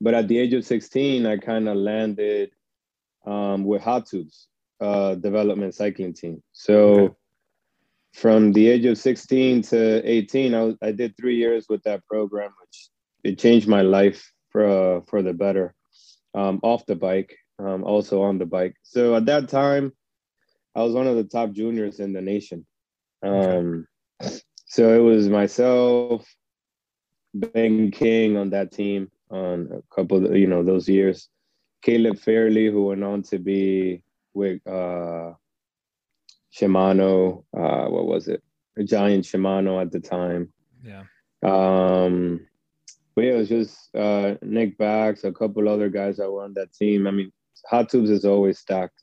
but 0.00 0.14
at 0.14 0.28
the 0.28 0.38
age 0.38 0.54
of 0.54 0.64
16, 0.64 1.26
I 1.26 1.36
kind 1.38 1.68
of 1.68 1.76
landed 1.76 2.50
um, 3.26 3.64
with 3.64 3.82
Hot 3.82 4.06
Tubes 4.06 4.48
uh, 4.80 5.14
development 5.16 5.74
cycling 5.74 6.14
team. 6.14 6.42
So 6.52 6.76
okay. 6.76 7.14
from 8.12 8.52
the 8.52 8.68
age 8.68 8.84
of 8.86 8.98
16 8.98 9.62
to 9.62 10.10
18, 10.10 10.54
I, 10.54 10.74
I 10.82 10.92
did 10.92 11.16
three 11.16 11.36
years 11.36 11.66
with 11.68 11.82
that 11.84 12.04
program, 12.06 12.50
which 12.60 12.88
it 13.22 13.38
changed 13.38 13.68
my 13.68 13.82
life 13.82 14.30
for, 14.50 14.64
uh, 14.66 15.00
for 15.08 15.22
the 15.22 15.32
better 15.32 15.74
um, 16.34 16.60
off 16.62 16.84
the 16.86 16.96
bike 16.96 17.36
um, 17.58 17.84
also 17.84 18.22
on 18.22 18.38
the 18.38 18.46
bike. 18.46 18.76
So 18.82 19.14
at 19.14 19.26
that 19.26 19.48
time, 19.48 19.92
I 20.74 20.82
was 20.82 20.92
one 20.92 21.06
of 21.06 21.16
the 21.16 21.24
top 21.24 21.52
juniors 21.52 22.00
in 22.00 22.12
the 22.12 22.20
nation. 22.20 22.66
Um, 23.22 23.86
so 24.66 24.94
it 24.94 24.98
was 24.98 25.28
myself, 25.28 26.26
Ben 27.32 27.90
King 27.90 28.36
on 28.36 28.50
that 28.50 28.72
team 28.72 29.10
on 29.30 29.68
a 29.72 29.94
couple 29.94 30.26
of, 30.26 30.36
you 30.36 30.46
know, 30.46 30.62
those 30.62 30.88
years. 30.88 31.28
Caleb 31.82 32.18
Fairly, 32.18 32.66
who 32.66 32.86
went 32.86 33.04
on 33.04 33.22
to 33.24 33.38
be 33.38 34.02
with 34.34 34.66
uh, 34.66 35.32
Shimano. 36.54 37.44
Uh, 37.56 37.86
what 37.88 38.06
was 38.06 38.28
it? 38.28 38.42
A 38.76 38.84
giant 38.84 39.24
Shimano 39.24 39.80
at 39.80 39.92
the 39.92 40.00
time. 40.00 40.52
Yeah. 40.82 41.04
Um, 41.42 42.46
but 43.14 43.24
yeah, 43.24 43.34
it 43.34 43.38
was 43.38 43.48
just 43.48 43.94
uh, 43.94 44.34
Nick 44.42 44.76
Bax, 44.76 45.24
a 45.24 45.32
couple 45.32 45.68
other 45.68 45.88
guys 45.88 46.16
that 46.16 46.30
were 46.30 46.42
on 46.42 46.54
that 46.54 46.72
team. 46.72 47.06
I 47.06 47.12
mean, 47.12 47.32
Hot 47.68 47.88
Tubes 47.88 48.10
is 48.10 48.24
always 48.24 48.58
stacked. 48.58 49.02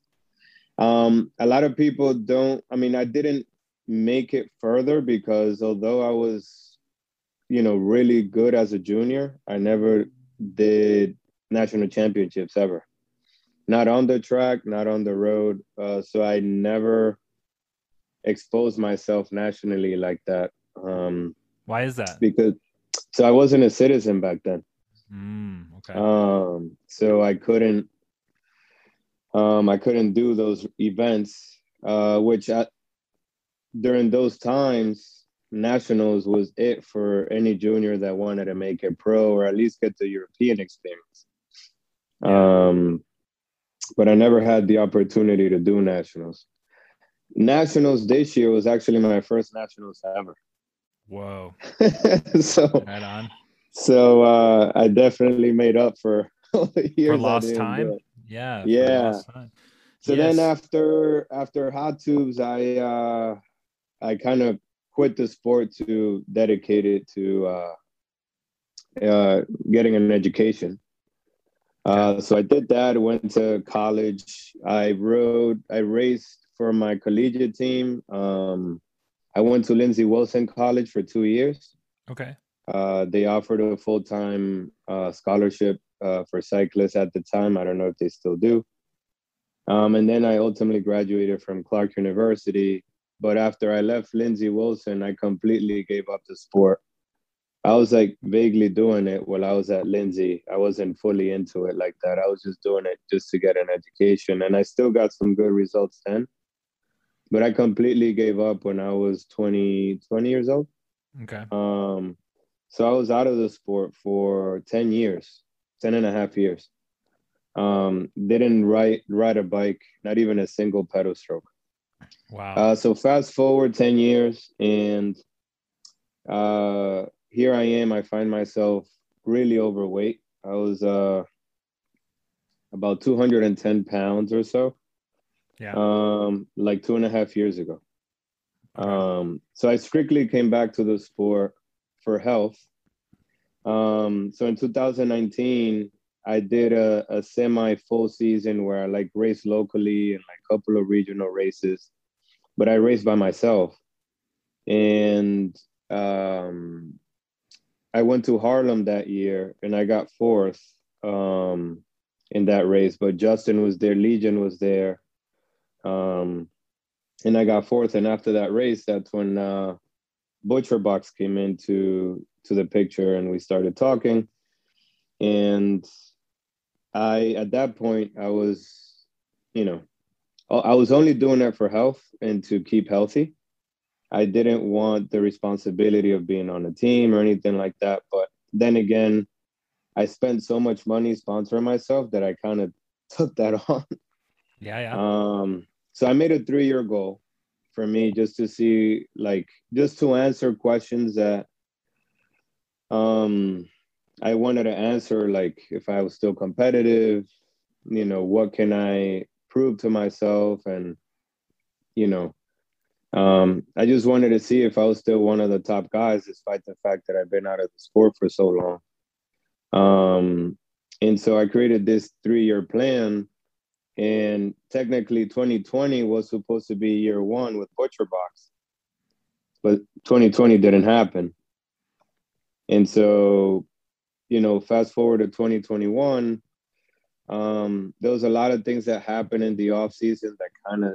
Um, 0.78 1.32
a 1.40 1.46
lot 1.46 1.64
of 1.64 1.78
people 1.78 2.14
don't. 2.14 2.64
I 2.72 2.76
mean, 2.76 2.96
I 2.96 3.06
didn't 3.06 3.46
make 3.88 4.34
it 4.34 4.50
further 4.60 5.02
because 5.02 5.62
although 5.62 6.02
I 6.02 6.12
was, 6.12 6.78
you 7.50 7.62
know, 7.62 7.76
really 7.76 8.24
good 8.24 8.56
as 8.56 8.74
a 8.74 8.80
junior, 8.80 9.40
I 9.48 9.58
never 9.58 10.06
did 10.56 11.18
national 11.50 11.88
championships 11.88 12.58
ever. 12.58 12.86
Not 13.72 13.88
on 13.88 14.06
the 14.06 14.20
track, 14.20 14.66
not 14.66 14.86
on 14.88 15.06
the 15.06 15.16
road. 15.16 15.62
Uh, 15.78 16.02
so 16.02 16.22
I 16.22 16.42
never 16.42 17.18
exposed 18.26 18.78
myself 18.78 19.32
nationally 19.32 19.96
like 19.96 20.22
that. 20.28 20.52
Um, 20.76 21.34
Why 21.64 21.84
is 21.84 21.96
that? 21.96 22.20
Because 22.20 22.56
so 23.14 23.24
I 23.24 23.32
wasn't 23.32 23.64
a 23.64 23.70
citizen 23.70 24.20
back 24.20 24.40
then. 24.44 24.66
Mm, 25.10 25.68
okay. 25.78 25.94
Um, 25.94 26.76
so 26.88 27.22
I 27.22 27.34
couldn't 27.36 27.88
um, 29.34 29.70
I 29.70 29.78
couldn't 29.78 30.12
do 30.12 30.36
those 30.36 30.68
events, 30.78 31.32
uh, 31.86 32.20
which 32.20 32.50
I, 32.50 32.68
during 33.80 34.10
those 34.10 34.38
times, 34.38 35.24
nationals 35.50 36.28
was 36.28 36.52
it 36.58 36.84
for 36.84 37.32
any 37.32 37.56
junior 37.56 37.98
that 38.00 38.18
wanted 38.18 38.46
to 38.46 38.56
make 38.56 38.84
it 38.84 39.00
pro 39.00 39.32
or 39.32 39.46
at 39.46 39.56
least 39.56 39.80
get 39.80 39.98
the 39.98 40.10
European 40.10 40.60
experience. 40.60 41.26
Um, 42.22 43.02
but 43.98 44.08
I 44.08 44.16
never 44.16 44.42
had 44.42 44.68
the 44.68 44.78
opportunity 44.78 45.50
to 45.50 45.60
do 45.60 45.82
nationals. 45.82 46.46
Nationals 47.36 48.08
this 48.08 48.36
year 48.36 48.52
was 48.52 48.68
actually 48.68 49.00
my 49.00 49.22
first 49.22 49.54
nationals 49.54 50.04
ever. 50.18 50.36
Whoa. 51.08 51.54
so 52.42 52.84
right 52.88 53.04
on. 53.04 53.30
So 53.74 54.24
uh, 54.24 54.72
I 54.76 54.88
definitely 54.88 55.52
made 55.52 55.78
up 55.78 55.98
for 55.98 56.30
for 56.52 57.18
lost 57.18 57.56
time. 57.56 57.98
Yeah. 58.28 58.64
Yeah. 58.66 59.14
So 60.02 60.14
yes. 60.14 60.36
then 60.36 60.40
after 60.40 61.28
after 61.32 61.72
hot 61.72 62.00
tubes, 62.00 62.40
I 62.40 62.78
uh, 62.78 63.36
I 64.02 64.16
kind 64.16 64.42
of 64.42 64.60
quit 64.94 65.16
the 65.16 65.28
sport 65.28 65.74
to 65.78 66.24
dedicate 66.32 66.86
it 66.86 67.08
to 67.10 67.48
uh, 67.48 69.06
uh, 69.06 69.42
getting 69.70 69.96
an 69.96 70.12
education. 70.12 70.80
Uh, 71.86 72.22
so 72.22 72.38
I 72.38 72.42
did 72.42 72.68
that. 72.70 73.02
Went 73.02 73.32
to 73.32 73.62
college. 73.66 74.54
I 74.66 74.92
rode. 74.92 75.64
I 75.72 75.78
raced 75.78 76.48
for 76.56 76.72
my 76.72 76.96
collegiate 76.96 77.56
team. 77.56 78.04
Um, 78.12 78.82
I 79.36 79.42
went 79.42 79.66
to 79.66 79.76
Lindsey 79.76 80.06
Wilson 80.06 80.46
College 80.46 80.92
for 80.92 81.02
two 81.02 81.24
years. 81.24 81.76
Okay. 82.10 82.36
Uh, 82.68 83.06
they 83.06 83.26
offered 83.26 83.62
a 83.62 83.78
full 83.78 84.04
time 84.04 84.72
uh, 84.88 85.12
scholarship 85.12 85.80
uh, 86.02 86.24
for 86.30 86.42
cyclists 86.42 86.96
at 86.96 87.12
the 87.14 87.22
time. 87.22 87.58
I 87.58 87.64
don't 87.64 87.78
know 87.78 87.88
if 87.88 87.98
they 87.98 88.10
still 88.10 88.36
do. 88.36 88.64
Um, 89.68 89.96
and 89.96 90.08
then 90.08 90.26
I 90.26 90.38
ultimately 90.38 90.82
graduated 90.82 91.42
from 91.42 91.64
Clark 91.64 91.98
University. 91.98 92.84
But 93.20 93.38
after 93.38 93.74
I 93.74 93.82
left 93.82 94.14
Lindsey 94.14 94.50
Wilson, 94.50 95.04
I 95.04 95.16
completely 95.20 95.84
gave 95.84 96.10
up 96.10 96.22
the 96.28 96.36
sport. 96.36 96.80
I 97.64 97.74
was 97.74 97.92
like 97.92 98.18
vaguely 98.24 98.70
doing 98.70 99.08
it 99.08 99.28
while 99.28 99.46
I 99.46 99.52
was 99.52 99.70
at 99.70 99.86
Lindsey. 99.86 100.44
I 100.52 100.58
wasn't 100.58 100.98
fully 100.98 101.32
into 101.32 101.66
it 101.66 101.76
like 101.76 101.96
that. 102.04 102.18
I 102.18 102.28
was 102.28 102.42
just 102.42 102.64
doing 102.64 102.86
it 102.88 103.00
just 103.12 103.30
to 103.30 103.38
get 103.38 103.56
an 103.56 103.68
education. 103.70 104.42
And 104.42 104.56
I 104.56 104.64
still 104.64 104.90
got 104.90 105.14
some 105.14 105.36
good 105.36 105.52
results 105.52 106.02
then. 106.06 106.28
But 107.30 107.44
I 107.44 107.52
completely 107.52 108.14
gave 108.14 108.40
up 108.40 108.66
when 108.66 108.80
I 108.80 108.92
was 108.92 109.26
20, 109.26 110.02
20 110.08 110.30
years 110.30 110.50
old. 110.50 110.68
Okay. 111.24 111.44
Um, 111.52 112.18
so 112.70 112.88
I 112.90 112.98
was 112.98 113.12
out 113.12 113.28
of 113.28 113.38
the 113.38 113.50
sport 113.50 113.94
for 113.94 114.64
10 114.68 114.92
years, 114.92 115.44
10 115.82 115.94
and 115.94 116.06
a 116.06 116.12
half 116.12 116.36
years. 116.36 116.68
Um, 117.56 118.12
didn't 118.28 118.66
ride, 118.66 119.02
ride 119.08 119.38
a 119.38 119.44
bike, 119.44 119.82
not 120.04 120.18
even 120.18 120.40
a 120.40 120.48
single 120.48 120.86
pedal 120.86 121.14
stroke. 121.14 121.48
Wow. 122.32 122.56
Uh, 122.56 122.76
so 122.76 122.96
fast 122.96 123.34
forward 123.34 123.76
10 123.76 123.98
years 123.98 124.52
and 124.60 125.16
uh, 126.28 127.06
here 127.32 127.56
I 127.56 127.64
am. 127.64 127.92
I 127.92 128.04
find 128.04 128.30
myself 128.30 128.88
really 129.26 129.58
overweight. 129.58 130.20
I 130.44 130.52
was 130.52 130.84
uh, 130.84 131.24
about 132.74 133.02
210 133.02 133.86
pounds 133.86 134.34
or 134.34 134.44
so. 134.44 134.76
Yeah. 135.60 135.74
Um, 135.76 136.48
like 136.58 136.84
two 136.84 136.96
and 136.96 137.06
a 137.06 137.10
half 137.10 137.36
years 137.36 137.58
ago. 137.58 137.82
Um, 138.76 139.42
so 139.54 139.70
I 139.70 139.78
strictly 139.78 140.28
came 140.28 140.50
back 140.50 140.74
to 140.74 140.84
the 140.84 141.00
sport 141.00 141.54
for 142.04 142.20
health. 142.20 142.58
Um, 143.66 144.32
so 144.34 144.48
in 144.48 144.56
2019, 144.56 145.92
I 146.26 146.40
did 146.40 146.74
a, 146.74 147.06
a 147.10 147.24
semi 147.24 147.76
full 147.76 148.10
season 148.10 148.66
where 148.66 148.84
I 148.84 148.88
like 148.88 149.10
raced 149.16 149.46
locally 149.46 150.14
and 150.14 150.24
like 150.28 150.38
a 150.50 150.54
couple 150.54 150.78
of 150.78 150.88
regional 150.88 151.30
races, 151.30 151.90
but 152.58 152.68
I 152.68 152.76
raced 152.76 153.06
by 153.06 153.16
myself. 153.16 153.78
And 154.68 155.56
um, 155.90 157.00
I 157.94 158.04
went 158.04 158.26
to 158.26 158.40
Harlem 158.40 158.86
that 158.86 159.08
year 159.08 159.56
and 159.62 159.76
I 159.76 159.86
got 159.86 160.12
fourth 160.12 160.62
um, 161.04 161.84
in 162.30 162.46
that 162.46 162.68
race, 162.68 162.98
but 162.98 163.18
Justin 163.18 163.62
was 163.62 163.78
there, 163.78 163.96
Legion 163.96 164.40
was 164.40 164.60
there. 164.60 165.02
Um, 165.84 166.48
and 167.26 167.38
I 167.38 167.46
got 167.46 167.68
fourth. 167.68 167.96
And 167.96 168.08
after 168.08 168.34
that 168.34 168.54
race, 168.54 168.86
that's 168.86 169.12
when 169.12 169.38
uh, 169.38 169.76
Butcher 170.44 170.80
Box 170.80 171.12
came 171.12 171.38
into 171.38 172.26
to 172.46 172.56
the 172.56 172.66
picture 172.66 173.16
and 173.16 173.30
we 173.30 173.40
started 173.40 173.76
talking. 173.76 174.28
And 175.20 175.86
I, 176.94 177.36
at 177.38 177.52
that 177.52 177.76
point, 177.76 178.14
I 178.20 178.28
was, 178.28 179.06
you 179.54 179.66
know, 179.66 179.82
I 180.50 180.74
was 180.74 180.92
only 180.92 181.14
doing 181.14 181.40
that 181.40 181.56
for 181.56 181.70
health 181.70 182.02
and 182.22 182.44
to 182.46 182.62
keep 182.62 182.90
healthy. 182.90 183.36
I 184.12 184.26
didn't 184.26 184.64
want 184.64 185.10
the 185.10 185.22
responsibility 185.22 186.12
of 186.12 186.28
being 186.28 186.50
on 186.50 186.66
a 186.66 186.72
team 186.72 187.16
or 187.16 187.20
anything 187.20 187.58
like 187.58 187.76
that. 187.80 188.04
But 188.12 188.28
then 188.52 188.76
again, 188.76 189.28
I 189.96 190.06
spent 190.06 190.44
so 190.44 190.60
much 190.60 190.86
money 190.86 191.16
sponsoring 191.16 191.64
myself 191.64 192.12
that 192.12 192.24
I 192.24 192.36
kind 192.44 192.62
of 192.62 192.74
took 193.10 193.36
that 193.38 193.54
on. 193.70 193.86
Yeah, 194.60 194.80
yeah. 194.80 194.96
Um, 194.96 195.66
so 195.94 196.08
I 196.08 196.14
made 196.14 196.32
a 196.32 196.40
three 196.40 196.66
year 196.66 196.84
goal 196.84 197.22
for 197.74 197.88
me 197.88 198.12
just 198.12 198.36
to 198.36 198.48
see, 198.48 199.08
like, 199.16 199.48
just 199.74 199.98
to 200.00 200.16
answer 200.16 200.54
questions 200.54 201.16
that 201.16 201.48
um, 202.90 203.66
I 204.22 204.34
wanted 204.36 204.64
to 204.64 204.78
answer, 204.78 205.30
like, 205.30 205.58
if 205.70 205.88
I 205.88 206.02
was 206.02 206.14
still 206.14 206.34
competitive, 206.34 207.26
you 207.86 208.04
know, 208.04 208.24
what 208.24 208.54
can 208.54 208.74
I 208.74 209.26
prove 209.50 209.78
to 209.80 209.90
myself? 209.90 210.66
And, 210.66 210.98
you 211.96 212.08
know, 212.08 212.36
um, 213.14 213.64
I 213.76 213.86
just 213.86 214.06
wanted 214.06 214.30
to 214.30 214.40
see 214.40 214.64
if 214.64 214.78
I 214.78 214.86
was 214.86 215.00
still 215.00 215.20
one 215.20 215.42
of 215.42 215.50
the 215.50 215.60
top 215.60 215.90
guys, 215.92 216.26
despite 216.26 216.64
the 216.66 216.76
fact 216.82 217.08
that 217.08 217.18
I've 217.18 217.32
been 217.32 217.48
out 217.48 217.60
of 217.60 217.68
the 217.68 217.80
sport 217.80 218.14
for 218.18 218.30
so 218.30 218.48
long. 218.50 218.80
Um, 219.74 220.58
and 221.02 221.20
so 221.20 221.38
I 221.38 221.48
created 221.48 221.86
this 221.86 222.12
three 222.24 222.46
year 222.46 222.62
plan. 222.62 223.28
And 223.98 224.56
technically, 224.72 225.26
2020 225.26 226.04
was 226.04 226.30
supposed 226.30 226.68
to 226.68 226.76
be 226.76 226.92
year 226.92 227.22
one 227.22 227.58
with 227.58 227.70
Butcher 227.78 228.06
Box, 228.06 228.50
but 229.62 229.80
2020 230.06 230.58
didn't 230.58 230.84
happen. 230.84 231.34
And 232.70 232.88
so, 232.88 233.66
you 234.30 234.40
know, 234.40 234.62
fast 234.62 234.94
forward 234.94 235.18
to 235.20 235.28
2021, 235.28 236.42
um, 237.28 237.94
there 238.00 238.12
was 238.12 238.24
a 238.24 238.30
lot 238.30 238.52
of 238.52 238.64
things 238.64 238.86
that 238.86 239.04
happened 239.04 239.44
in 239.44 239.58
the 239.58 239.72
off 239.72 239.94
season 239.94 240.38
that 240.40 240.50
kind 240.68 240.86
of 240.86 240.94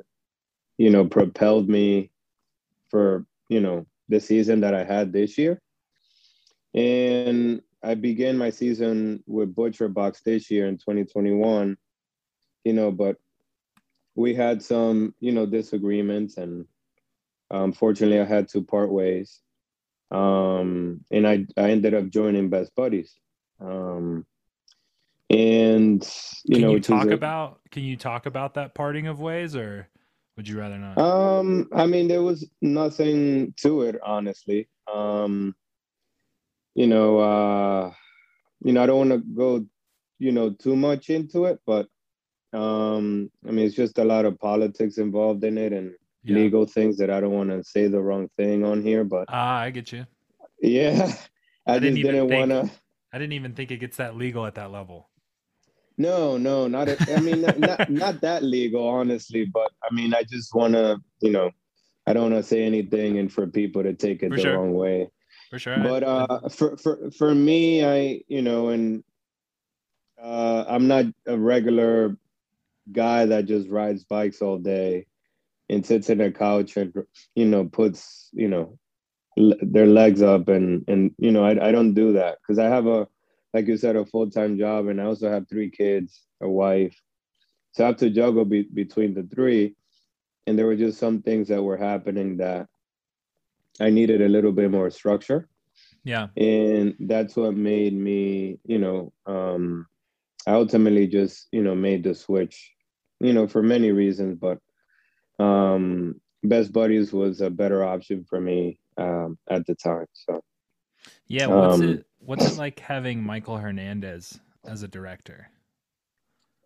you 0.79 0.91
know, 0.91 1.05
propelled 1.05 1.69
me 1.69 2.11
for, 2.89 3.27
you 3.49 3.61
know, 3.61 3.87
the 4.09 4.21
season 4.21 4.61
that 4.61 4.75
I 4.75 4.85
had 4.85 5.13
this 5.13 5.39
year. 5.39 5.61
And 6.75 7.63
I 7.83 7.95
began 7.95 8.37
my 8.37 8.51
season 8.51 9.23
with 9.27 9.55
Butcher 9.55 9.89
Box 9.89 10.21
this 10.23 10.51
year 10.51 10.67
in 10.67 10.77
2021, 10.77 11.77
you 12.65 12.73
know, 12.73 12.91
but 12.91 13.17
we 14.15 14.35
had 14.35 14.63
some, 14.63 15.15
you 15.21 15.33
know, 15.33 15.47
disagreements 15.47 16.37
and 16.37 16.67
unfortunately 17.51 18.21
I 18.21 18.25
had 18.25 18.49
to 18.51 18.63
part 18.63 18.91
ways. 18.91 19.41
Um, 20.11 21.05
and 21.11 21.27
I, 21.27 21.47
I 21.57 21.71
ended 21.71 21.95
up 21.95 22.09
joining 22.09 22.49
Best 22.49 22.75
Buddies. 22.75 23.15
Um, 23.61 24.27
and 25.29 26.09
you 26.45 26.55
can 26.57 26.63
know, 26.63 26.71
you 26.73 26.81
talk 26.81 27.07
a, 27.07 27.15
about 27.15 27.61
can 27.71 27.83
you 27.83 27.97
talk 27.97 28.27
about 28.27 28.55
that 28.55 28.75
parting 28.75 29.09
of 29.09 29.19
ways 29.19 29.57
or 29.57 29.89
would 30.37 30.49
you 30.49 30.59
rather 30.59 30.79
not? 30.79 30.99
Um, 30.99 31.69
I 31.73 31.87
mean, 31.87 32.09
there 32.09 32.23
was 32.23 32.49
nothing 32.61 33.55
to 33.59 33.83
it, 33.83 33.97
honestly. 34.05 34.69
Um, 34.93 35.55
you 36.75 36.87
know, 36.87 37.19
uh, 37.19 37.93
you 38.63 38.73
know, 38.73 38.83
I 38.83 38.87
don't 38.87 39.09
want 39.09 39.11
to 39.11 39.19
go, 39.35 39.67
you 40.19 40.33
know, 40.33 40.51
too 40.51 40.77
much 40.77 41.09
into 41.09 41.47
it, 41.47 41.59
but 41.67 41.89
um, 42.53 43.31
I 43.47 43.51
mean, 43.51 43.67
it's 43.67 43.75
just 43.75 43.99
a 43.99 44.05
lot 44.05 44.25
of 44.25 44.39
politics 44.39 44.99
involved 44.99 45.43
in 45.45 45.59
it, 45.59 45.73
and 45.73 45.95
yeah. 46.23 46.35
legal 46.35 46.67
things 46.67 46.97
that 46.99 47.11
I 47.11 47.21
don't 47.21 47.33
want 47.33 47.51
to 47.51 47.65
say 47.65 47.87
the 47.87 48.01
wrong 48.01 48.29
thing 48.37 48.65
on 48.65 48.83
here, 48.83 49.05
but 49.05 49.27
ah, 49.29 49.61
I 49.61 49.71
get 49.71 49.93
you. 49.93 50.07
Yeah, 50.59 51.13
I, 51.67 51.75
I 51.75 51.79
didn't 51.79 51.97
just 51.97 52.11
didn't 52.11 52.29
want 52.31 52.51
to. 52.51 52.71
I 53.13 53.19
didn't 53.19 53.35
even 53.35 53.53
think 53.53 53.71
it 53.71 53.77
gets 53.77 53.99
that 53.99 54.17
legal 54.17 54.47
at 54.47 54.55
that 54.55 54.71
level. 54.71 55.11
No, 55.99 56.37
no, 56.37 56.69
not. 56.69 56.89
A, 56.89 57.15
I 57.15 57.21
mean, 57.21 57.41
not, 57.41 57.89
not 57.89 58.21
that 58.21 58.43
legal, 58.43 58.87
honestly. 58.87 59.45
But 59.47 59.71
I 59.89 59.95
mean, 59.95 60.15
I 60.15 60.25
just 60.25 60.55
want 60.55 60.75
to, 60.75 60.99
you 61.21 61.31
know, 61.31 61.51
I 62.07 62.13
don't 62.13 62.31
want 62.31 62.43
to 62.43 62.49
say 62.49 62.65
anything 62.65 63.19
and 63.19 63.33
for 63.33 63.47
people 63.47 63.83
to 63.83 63.95
take 63.95 64.23
it 64.23 64.31
for 64.31 64.37
the 64.37 64.43
sure. 64.43 64.57
wrong 64.57 64.75
way. 64.75 65.11
For 65.51 65.59
sure. 65.59 65.79
But 65.83 66.03
uh, 66.03 66.49
for 66.51 66.77
for 66.77 67.11
for 67.13 67.35
me, 67.35 67.85
I 67.85 68.21
you 68.29 68.43
know, 68.43 68.69
and 68.69 69.03
uh, 70.23 70.65
I'm 70.69 70.87
not 70.89 71.07
a 71.27 71.39
regular 71.39 72.17
guy 72.93 73.27
that 73.27 73.47
just 73.47 73.69
rides 73.69 74.05
bikes 74.05 74.43
all 74.43 74.59
day 74.59 75.07
and 75.69 75.85
sits 75.85 76.11
in 76.11 76.21
a 76.21 76.31
couch 76.31 76.77
and 76.77 76.93
you 77.35 77.45
know 77.45 77.65
puts 77.65 78.29
you 78.33 78.49
know 78.49 78.79
l- 79.39 79.59
their 79.61 79.87
legs 79.87 80.23
up 80.23 80.49
and 80.49 80.85
and 80.89 81.13
you 81.19 81.33
know 81.33 81.45
I 81.45 81.69
I 81.69 81.73
don't 81.73 81.95
do 81.95 82.13
that 82.13 82.39
because 82.41 82.59
I 82.59 82.67
have 82.67 82.87
a 82.87 83.09
like 83.57 83.69
you 83.69 83.79
said 83.79 83.97
a 83.97 84.05
full 84.05 84.31
time 84.31 84.59
job 84.59 84.89
and 84.89 85.01
I 85.01 85.05
also 85.05 85.31
have 85.31 85.49
three 85.49 85.71
kids, 85.71 86.21
a 86.43 86.49
wife, 86.49 86.95
so 87.73 87.85
I 87.85 87.87
have 87.87 87.97
to 87.99 88.11
juggle 88.11 88.45
be- 88.45 88.69
between 88.75 89.15
the 89.15 89.23
three 89.35 89.75
and 90.47 90.59
there 90.59 90.67
were 90.67 90.77
just 90.77 90.99
some 90.99 91.23
things 91.23 91.49
that 91.49 91.63
were 91.63 91.79
happening 91.79 92.37
that 92.37 92.69
I 93.81 93.89
needed 93.89 94.21
a 94.21 94.29
little 94.29 94.53
bit 94.53 94.71
more 94.71 94.91
structure. 94.91 95.49
Yeah. 96.05 96.27
And 96.37 96.95
that's 97.01 97.35
what 97.35 97.57
made 97.57 97.95
me, 97.95 98.59
you 98.65 98.79
know, 98.79 99.15
um, 99.25 99.87
I 100.47 100.53
ultimately 100.53 101.07
just, 101.07 101.49
you 101.51 101.63
know, 101.63 101.75
made 101.75 102.05
the 102.05 102.15
switch, 102.15 102.75
you 103.21 103.33
know, 103.33 103.49
for 103.49 103.63
many 103.63 103.91
reasons, 103.91 104.39
but 104.39 104.59
um, 105.43 106.21
Best 106.45 106.75
Buddies 106.75 107.11
was 107.11 107.41
a 107.41 107.49
better 107.49 107.83
option 107.83 108.27
for 108.29 108.39
me 108.39 108.79
um, 108.99 109.39
at 109.49 109.67
the 109.67 109.75
time. 109.75 110.07
So, 110.13 110.43
yeah, 111.27 111.47
what's 111.47 111.77
um, 111.77 111.83
it 111.83 112.06
what's 112.27 112.53
it 112.53 112.59
like 112.59 112.81
having 112.81 113.23
Michael 113.23 113.57
Hernandez 113.57 114.39
as 114.65 114.83
a 114.83 114.89
director? 114.89 115.49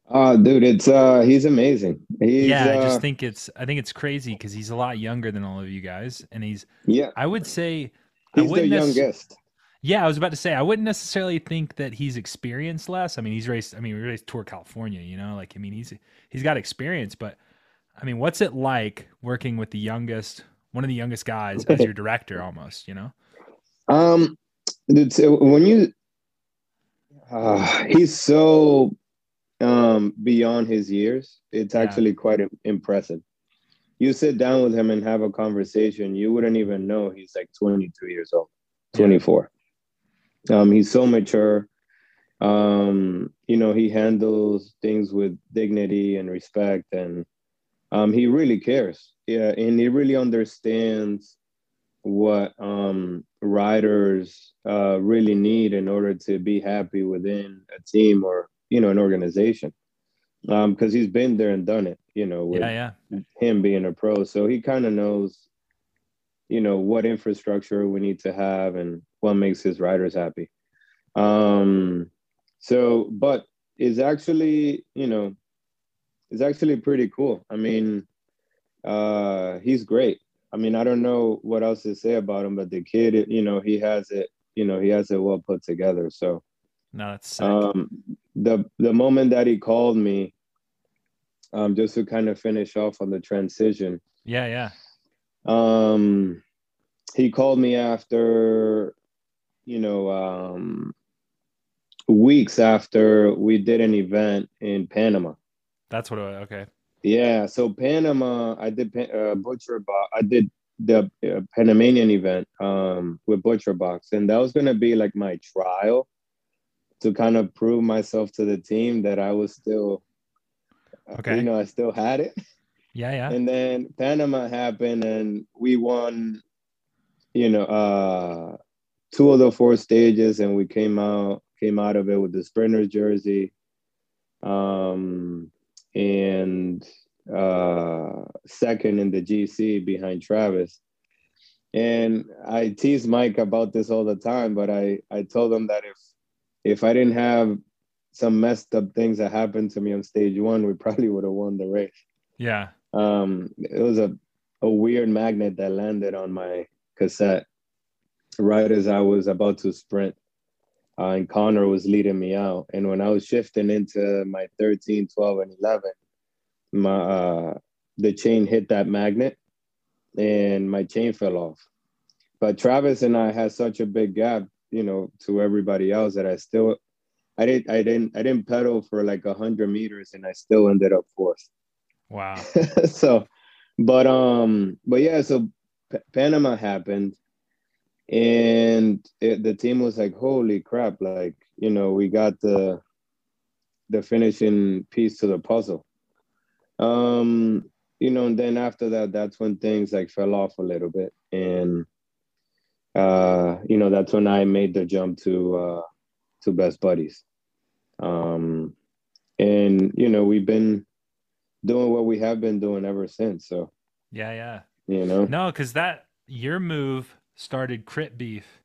Uh 0.08 0.36
dude, 0.36 0.64
it's 0.64 0.88
uh 0.88 1.20
he's 1.20 1.44
amazing. 1.44 2.00
He's, 2.18 2.46
yeah, 2.46 2.70
I 2.70 2.82
just 2.82 2.96
uh, 2.96 3.00
think 3.00 3.22
it's 3.22 3.48
I 3.54 3.64
think 3.64 3.78
it's 3.78 3.92
crazy 3.92 4.32
because 4.32 4.52
he's 4.52 4.70
a 4.70 4.76
lot 4.76 4.98
younger 4.98 5.30
than 5.30 5.44
all 5.44 5.60
of 5.60 5.68
you 5.68 5.80
guys, 5.80 6.24
and 6.32 6.42
he's 6.42 6.66
yeah. 6.86 7.10
I 7.16 7.26
would 7.26 7.46
say 7.46 7.92
he's 8.34 8.50
the 8.50 8.66
youngest. 8.66 9.36
Yeah, 9.82 10.04
I 10.04 10.06
was 10.06 10.18
about 10.18 10.32
to 10.32 10.36
say 10.36 10.52
I 10.52 10.62
wouldn't 10.62 10.84
necessarily 10.84 11.38
think 11.38 11.76
that 11.76 11.94
he's 11.94 12.16
experienced 12.16 12.88
less. 12.88 13.18
I 13.18 13.22
mean, 13.22 13.32
he's 13.32 13.48
raced. 13.48 13.74
I 13.74 13.80
mean, 13.80 13.94
we 13.94 14.02
raced 14.02 14.26
Tour 14.26 14.44
California. 14.44 15.00
You 15.00 15.16
know, 15.16 15.36
like 15.36 15.54
I 15.56 15.58
mean, 15.58 15.72
he's 15.72 15.94
he's 16.28 16.42
got 16.42 16.56
experience, 16.56 17.14
but 17.14 17.36
I 18.00 18.04
mean, 18.04 18.18
what's 18.18 18.40
it 18.40 18.52
like 18.52 19.08
working 19.22 19.56
with 19.56 19.70
the 19.70 19.78
youngest, 19.78 20.44
one 20.72 20.84
of 20.84 20.88
the 20.88 20.94
youngest 20.94 21.24
guys 21.24 21.64
as 21.66 21.80
your 21.80 21.92
director, 21.94 22.42
almost? 22.42 22.88
You 22.88 22.94
know. 22.94 23.12
Um, 23.88 24.36
it's, 24.98 25.20
when 25.22 25.66
you, 25.66 25.92
uh, 27.30 27.84
he's 27.84 28.18
so 28.18 28.92
um, 29.60 30.14
beyond 30.22 30.68
his 30.68 30.90
years. 30.90 31.40
It's 31.52 31.74
actually 31.74 32.10
yeah. 32.10 32.16
quite 32.16 32.40
impressive. 32.64 33.20
You 33.98 34.12
sit 34.12 34.38
down 34.38 34.62
with 34.62 34.74
him 34.74 34.90
and 34.90 35.02
have 35.02 35.20
a 35.20 35.30
conversation, 35.30 36.14
you 36.14 36.32
wouldn't 36.32 36.56
even 36.56 36.86
know 36.86 37.10
he's 37.10 37.32
like 37.36 37.50
22 37.58 38.08
years 38.08 38.32
old, 38.32 38.48
24. 38.94 39.50
Yeah. 40.48 40.58
Um, 40.58 40.72
he's 40.72 40.90
so 40.90 41.06
mature. 41.06 41.68
Um, 42.40 43.34
you 43.46 43.58
know, 43.58 43.74
he 43.74 43.90
handles 43.90 44.74
things 44.80 45.12
with 45.12 45.38
dignity 45.52 46.16
and 46.16 46.30
respect, 46.30 46.86
and 46.92 47.26
um, 47.92 48.14
he 48.14 48.26
really 48.26 48.58
cares. 48.58 49.12
Yeah, 49.26 49.52
and 49.58 49.78
he 49.78 49.88
really 49.88 50.16
understands 50.16 51.36
what 52.02 52.54
um, 52.58 53.24
riders 53.42 54.52
uh, 54.68 54.98
really 55.00 55.34
need 55.34 55.72
in 55.74 55.88
order 55.88 56.14
to 56.14 56.38
be 56.38 56.60
happy 56.60 57.02
within 57.02 57.62
a 57.76 57.82
team 57.82 58.24
or 58.24 58.48
you 58.68 58.80
know 58.80 58.88
an 58.88 58.98
organization. 58.98 59.72
Um 60.48 60.72
because 60.72 60.92
he's 60.92 61.06
been 61.06 61.36
there 61.36 61.50
and 61.50 61.66
done 61.66 61.86
it 61.86 61.98
you 62.14 62.24
know 62.24 62.46
with 62.46 62.60
yeah, 62.60 62.92
yeah. 63.10 63.20
him 63.38 63.60
being 63.60 63.84
a 63.84 63.92
pro. 63.92 64.24
So 64.24 64.46
he 64.46 64.62
kind 64.62 64.86
of 64.86 64.92
knows 64.92 65.48
you 66.48 66.60
know 66.60 66.78
what 66.78 67.04
infrastructure 67.04 67.86
we 67.86 68.00
need 68.00 68.20
to 68.20 68.32
have 68.32 68.76
and 68.76 69.02
what 69.20 69.34
makes 69.34 69.62
his 69.62 69.80
riders 69.80 70.14
happy. 70.14 70.48
Um 71.14 72.10
so 72.58 73.08
but 73.10 73.44
it's 73.76 73.98
actually 73.98 74.86
you 74.94 75.06
know 75.06 75.36
it's 76.30 76.42
actually 76.42 76.76
pretty 76.76 77.08
cool. 77.08 77.44
I 77.50 77.56
mean 77.56 78.06
uh 78.82 79.58
he's 79.58 79.84
great 79.84 80.20
i 80.52 80.56
mean 80.56 80.74
i 80.74 80.84
don't 80.84 81.02
know 81.02 81.38
what 81.42 81.62
else 81.62 81.82
to 81.82 81.94
say 81.94 82.14
about 82.14 82.44
him 82.44 82.56
but 82.56 82.70
the 82.70 82.82
kid 82.82 83.26
you 83.28 83.42
know 83.42 83.60
he 83.60 83.78
has 83.78 84.10
it 84.10 84.28
you 84.54 84.64
know 84.64 84.80
he 84.80 84.88
has 84.88 85.10
it 85.10 85.22
well 85.22 85.38
put 85.38 85.62
together 85.62 86.10
so 86.10 86.42
no, 86.92 87.12
that's 87.12 87.36
sick. 87.36 87.46
um 87.46 87.88
the 88.36 88.64
the 88.78 88.92
moment 88.92 89.30
that 89.30 89.46
he 89.46 89.58
called 89.58 89.96
me, 89.96 90.34
um, 91.52 91.74
just 91.74 91.94
to 91.94 92.04
kind 92.04 92.28
of 92.28 92.38
finish 92.38 92.76
off 92.76 93.00
on 93.00 93.10
the 93.10 93.20
transition. 93.20 94.00
Yeah, 94.24 94.46
yeah. 94.46 94.70
Um, 95.46 96.42
he 97.14 97.30
called 97.30 97.58
me 97.58 97.76
after, 97.76 98.94
you 99.64 99.80
know, 99.80 100.10
um, 100.10 100.94
weeks 102.08 102.58
after 102.58 103.34
we 103.34 103.58
did 103.58 103.80
an 103.80 103.94
event 103.94 104.48
in 104.60 104.86
Panama. 104.86 105.34
That's 105.88 106.10
what. 106.10 106.20
I, 106.20 106.34
okay. 106.42 106.66
Yeah, 107.02 107.46
so 107.46 107.70
Panama, 107.72 108.56
I 108.58 108.70
did 108.70 108.94
uh, 108.96 109.34
Butcher 109.34 109.78
Box. 109.80 110.10
I 110.14 110.22
did 110.22 110.50
the 110.78 111.10
uh, 111.24 111.40
Panamanian 111.54 112.10
event 112.10 112.48
um, 112.60 113.20
with 113.26 113.42
Butcher 113.42 113.74
Box, 113.74 114.12
and 114.12 114.28
that 114.28 114.36
was 114.36 114.52
gonna 114.52 114.74
be 114.74 114.94
like 114.94 115.14
my 115.14 115.38
trial 115.42 116.08
to 117.00 117.14
kind 117.14 117.36
of 117.36 117.54
prove 117.54 117.82
myself 117.82 118.30
to 118.32 118.44
the 118.44 118.58
team 118.58 119.02
that 119.02 119.18
I 119.18 119.32
was 119.32 119.54
still, 119.54 120.02
okay, 121.18 121.36
you 121.36 121.42
know, 121.42 121.58
I 121.58 121.64
still 121.64 121.92
had 121.92 122.20
it. 122.20 122.34
Yeah, 122.92 123.12
yeah. 123.12 123.30
And 123.30 123.48
then 123.48 123.94
Panama 123.98 124.48
happened, 124.48 125.04
and 125.04 125.46
we 125.58 125.76
won, 125.76 126.42
you 127.32 127.48
know, 127.48 127.64
uh, 127.64 128.56
two 129.12 129.30
of 129.30 129.38
the 129.38 129.50
four 129.52 129.76
stages, 129.76 130.40
and 130.40 130.54
we 130.54 130.66
came 130.66 130.98
out 130.98 131.42
came 131.60 131.78
out 131.78 131.96
of 131.96 132.08
it 132.08 132.16
with 132.16 132.32
the 132.32 132.42
sprinter's 132.42 132.88
jersey, 132.88 133.52
um, 134.42 135.50
and 135.94 136.86
uh, 137.34 138.24
second 138.46 138.98
in 138.98 139.10
the 139.10 139.22
GC 139.22 139.84
behind 139.84 140.22
Travis. 140.22 140.80
And 141.72 142.24
I 142.46 142.70
tease 142.70 143.06
Mike 143.06 143.38
about 143.38 143.72
this 143.72 143.90
all 143.90 144.04
the 144.04 144.16
time, 144.16 144.54
but 144.54 144.70
I 144.70 145.00
I 145.10 145.22
told 145.22 145.52
him 145.52 145.68
that 145.68 145.84
if 145.84 145.96
if 146.64 146.84
I 146.84 146.92
didn't 146.92 147.14
have 147.14 147.58
some 148.12 148.40
messed 148.40 148.74
up 148.74 148.92
things 148.94 149.18
that 149.18 149.32
happened 149.32 149.70
to 149.72 149.80
me 149.80 149.92
on 149.92 150.02
stage 150.02 150.38
one, 150.38 150.66
we 150.66 150.72
probably 150.84 151.08
would 151.08 151.24
have 151.24 151.32
won 151.32 151.58
the 151.58 151.66
race. 151.66 151.90
Yeah. 152.38 152.68
Um, 152.92 153.50
it 153.58 153.80
was 153.80 153.98
a, 153.98 154.16
a 154.62 154.68
weird 154.68 155.08
magnet 155.08 155.56
that 155.58 155.70
landed 155.70 156.14
on 156.14 156.32
my 156.32 156.66
cassette 156.96 157.46
right 158.38 158.70
as 158.70 158.88
I 158.88 159.00
was 159.00 159.26
about 159.26 159.58
to 159.58 159.72
sprint. 159.72 160.16
Uh, 161.00 161.12
and 161.12 161.28
Connor 161.28 161.66
was 161.66 161.86
leading 161.86 162.18
me 162.18 162.34
out. 162.34 162.66
And 162.74 162.88
when 162.88 163.00
I 163.00 163.08
was 163.08 163.24
shifting 163.24 163.70
into 163.70 164.24
my 164.26 164.48
13, 164.58 165.08
12, 165.08 165.38
and 165.38 165.52
11, 165.62 165.90
my 166.72 167.00
uh, 167.00 167.54
the 167.96 168.12
chain 168.12 168.46
hit 168.46 168.68
that 168.68 168.86
magnet 168.86 169.38
and 170.18 170.70
my 170.70 170.84
chain 170.84 171.12
fell 171.14 171.36
off. 171.36 171.58
But 172.38 172.58
Travis 172.58 173.02
and 173.02 173.16
I 173.16 173.32
had 173.32 173.52
such 173.52 173.80
a 173.80 173.86
big 173.86 174.14
gap 174.14 174.44
you 174.70 174.82
know 174.82 175.10
to 175.26 175.42
everybody 175.42 175.90
else 175.92 176.14
that 176.14 176.26
I 176.26 176.36
still 176.36 176.76
I 177.38 177.46
didn't 177.46 177.70
I 177.70 177.82
didn't 177.82 178.16
I 178.16 178.22
didn't 178.22 178.46
pedal 178.46 178.82
for 178.82 179.02
like 179.02 179.24
a 179.24 179.34
hundred 179.34 179.70
meters 179.70 180.10
and 180.14 180.26
I 180.26 180.32
still 180.32 180.68
ended 180.68 180.92
up 180.92 181.04
fourth. 181.16 181.48
Wow. 182.08 182.36
so, 182.84 183.26
but 183.78 184.06
um, 184.06 184.78
but 184.86 185.00
yeah, 185.00 185.22
so 185.22 185.48
P- 185.90 185.98
Panama 186.12 186.56
happened, 186.56 187.14
and 188.10 189.06
it, 189.20 189.42
the 189.42 189.54
team 189.54 189.80
was 189.80 189.96
like, 189.96 190.14
"Holy 190.14 190.60
crap!" 190.60 191.00
Like 191.00 191.36
you 191.56 191.70
know, 191.70 191.92
we 191.92 192.08
got 192.08 192.40
the 192.40 192.80
the 193.88 194.02
finishing 194.02 194.86
piece 194.90 195.18
to 195.18 195.26
the 195.26 195.38
puzzle. 195.38 195.86
Um, 196.78 197.70
you 197.98 198.10
know, 198.10 198.26
and 198.26 198.38
then 198.38 198.56
after 198.56 198.90
that, 198.90 199.12
that's 199.12 199.38
when 199.38 199.56
things 199.56 199.92
like 199.92 200.10
fell 200.10 200.34
off 200.34 200.58
a 200.58 200.62
little 200.62 200.90
bit, 200.90 201.12
and 201.30 201.86
uh, 202.94 203.58
you 203.68 203.76
know, 203.76 203.90
that's 203.90 204.12
when 204.12 204.26
I 204.26 204.44
made 204.44 204.74
the 204.74 204.84
jump 204.84 205.18
to 205.18 205.56
uh, 205.56 205.82
to 206.42 206.52
Best 206.52 206.80
Buddies. 206.80 207.22
Um, 208.00 208.74
and 209.38 209.92
you 209.96 210.08
know, 210.08 210.24
we've 210.24 210.46
been 210.46 210.84
doing 211.64 211.90
what 211.90 212.06
we 212.06 212.18
have 212.18 212.40
been 212.40 212.58
doing 212.58 212.84
ever 212.84 213.06
since. 213.06 213.46
So 213.46 213.70
yeah, 214.10 214.32
yeah, 214.32 214.60
you 214.88 215.06
know, 215.06 215.26
no, 215.26 215.46
because 215.46 215.74
that 215.74 216.06
your 216.26 216.58
move 216.58 217.16
started 217.40 217.86
crit 217.86 218.18
beef 218.18 218.60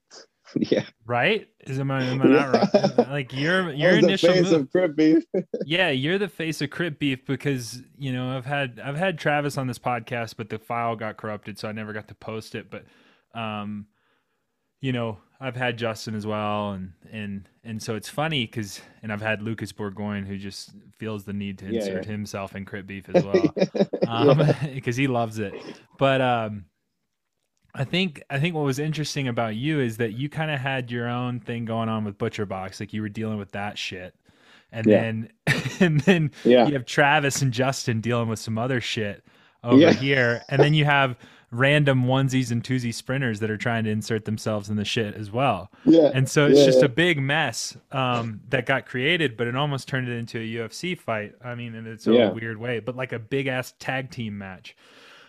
Yeah. 0.56 0.86
Right? 1.06 1.48
Is 1.62 1.80
am 1.80 1.92
I, 1.92 2.04
am 2.04 2.22
I 2.22 2.26
not 2.26 2.54
right? 2.54 2.98
Like 3.10 3.34
your 3.34 3.72
your 3.74 3.92
initial 3.92 4.30
the 4.30 4.36
face 4.36 4.52
move. 4.52 4.62
of 4.62 4.72
Crit 4.72 4.96
Beef. 4.96 5.24
yeah, 5.66 5.90
you're 5.90 6.18
the 6.18 6.28
face 6.28 6.62
of 6.62 6.70
Crit 6.70 7.00
Beef 7.00 7.26
because 7.26 7.82
you 7.98 8.14
know 8.14 8.36
I've 8.36 8.46
had 8.46 8.80
I've 8.84 8.96
had 8.96 9.18
Travis 9.18 9.58
on 9.58 9.68
this 9.68 9.80
podcast, 9.80 10.36
but 10.38 10.50
the 10.50 10.60
file 10.60 10.96
got 10.96 11.18
corrupted, 11.18 11.60
so 11.60 11.68
I 11.68 11.72
never 11.72 11.94
got 11.94 12.08
to 12.10 12.16
post 12.16 12.56
it. 12.56 12.70
But 12.70 12.86
um, 13.40 13.88
you 14.82 14.94
know 14.94 15.20
I've 15.40 15.56
had 15.56 15.78
Justin 15.78 16.16
as 16.16 16.26
well, 16.26 16.72
and 16.72 16.94
and 17.12 17.50
and 17.64 17.82
so 17.82 17.96
it's 17.96 18.10
funny 18.10 18.46
because 18.46 18.82
and 19.02 19.12
I've 19.12 19.22
had 19.22 19.42
Lucas 19.42 19.72
Bourgoin 19.74 20.26
who 20.26 20.38
just 20.38 20.72
feels 20.98 21.26
the 21.26 21.34
need 21.34 21.58
to 21.60 21.66
insert 21.66 22.06
yeah. 22.06 22.12
himself 22.12 22.56
in 22.56 22.66
Crit 22.66 22.88
Beef 22.88 23.10
as 23.10 23.24
well 23.24 23.54
um 24.08 24.42
because 24.74 24.96
he 24.96 25.08
loves 25.08 25.40
it 25.40 25.54
but 25.98 26.22
um 26.22 26.66
i 27.76 27.84
think 27.84 28.24
i 28.30 28.40
think 28.40 28.56
what 28.56 28.64
was 28.64 28.80
interesting 28.80 29.28
about 29.28 29.56
you 29.56 29.80
is 29.80 29.98
that 29.98 30.14
you 30.14 30.30
kind 30.30 30.50
of 30.50 30.60
had 30.60 30.90
your 30.90 31.08
own 31.08 31.40
thing 31.40 31.66
going 31.66 31.90
on 31.90 32.04
with 32.04 32.18
butcher 32.18 32.46
box 32.46 32.80
like 32.80 32.94
you 32.94 33.02
were 33.02 33.10
dealing 33.10 33.38
with 33.38 33.52
that 33.52 33.78
shit 33.78 34.16
and 34.72 34.86
Yeah. 34.88 35.02
then 35.02 35.30
and 35.80 36.00
then 36.02 36.32
Yeah. 36.44 36.66
you 36.68 36.74
have 36.74 36.86
travis 36.86 37.42
and 37.42 37.52
justin 37.54 38.02
dealing 38.02 38.28
with 38.30 38.40
some 38.40 38.58
other 38.58 38.82
shit 38.82 39.24
over 39.64 39.78
Yeah. 39.78 39.92
here 39.94 40.42
and 40.50 40.62
then 40.62 40.74
you 40.74 40.86
have 40.86 41.18
random 41.52 42.04
onesies 42.06 42.52
and 42.52 42.62
twosies 42.64 42.96
sprinters 42.96 43.40
that 43.40 43.50
are 43.50 43.58
trying 43.58 43.84
to 43.86 43.90
insert 43.90 44.26
themselves 44.26 44.70
in 44.70 44.76
the 44.76 44.84
shit 44.84 45.14
as 45.14 45.32
well 45.32 45.72
yeah. 45.86 46.12
and 46.14 46.28
so 46.30 46.48
it's 46.48 46.66
just 46.66 46.82
a 46.84 46.90
big 46.90 47.20
mess 47.22 47.78
um, 47.94 48.42
that 48.50 48.66
got 48.66 48.86
created, 48.86 49.38
but 49.38 49.48
it 49.48 49.56
almost 49.56 49.88
turned 49.88 50.10
it 50.10 50.18
into 50.18 50.38
a 50.38 50.42
UFC 50.42 50.98
fight. 50.98 51.34
I 51.44 51.56
mean, 51.56 51.74
in 51.76 51.88
its 51.88 52.08
own 52.08 52.36
weird 52.36 52.58
way, 52.58 52.80
but 52.80 52.98
like 52.98 53.14
a 53.14 53.20
big 53.20 53.48
ass 53.48 53.74
tag 53.80 54.12
team 54.12 54.38
match. 54.38 54.76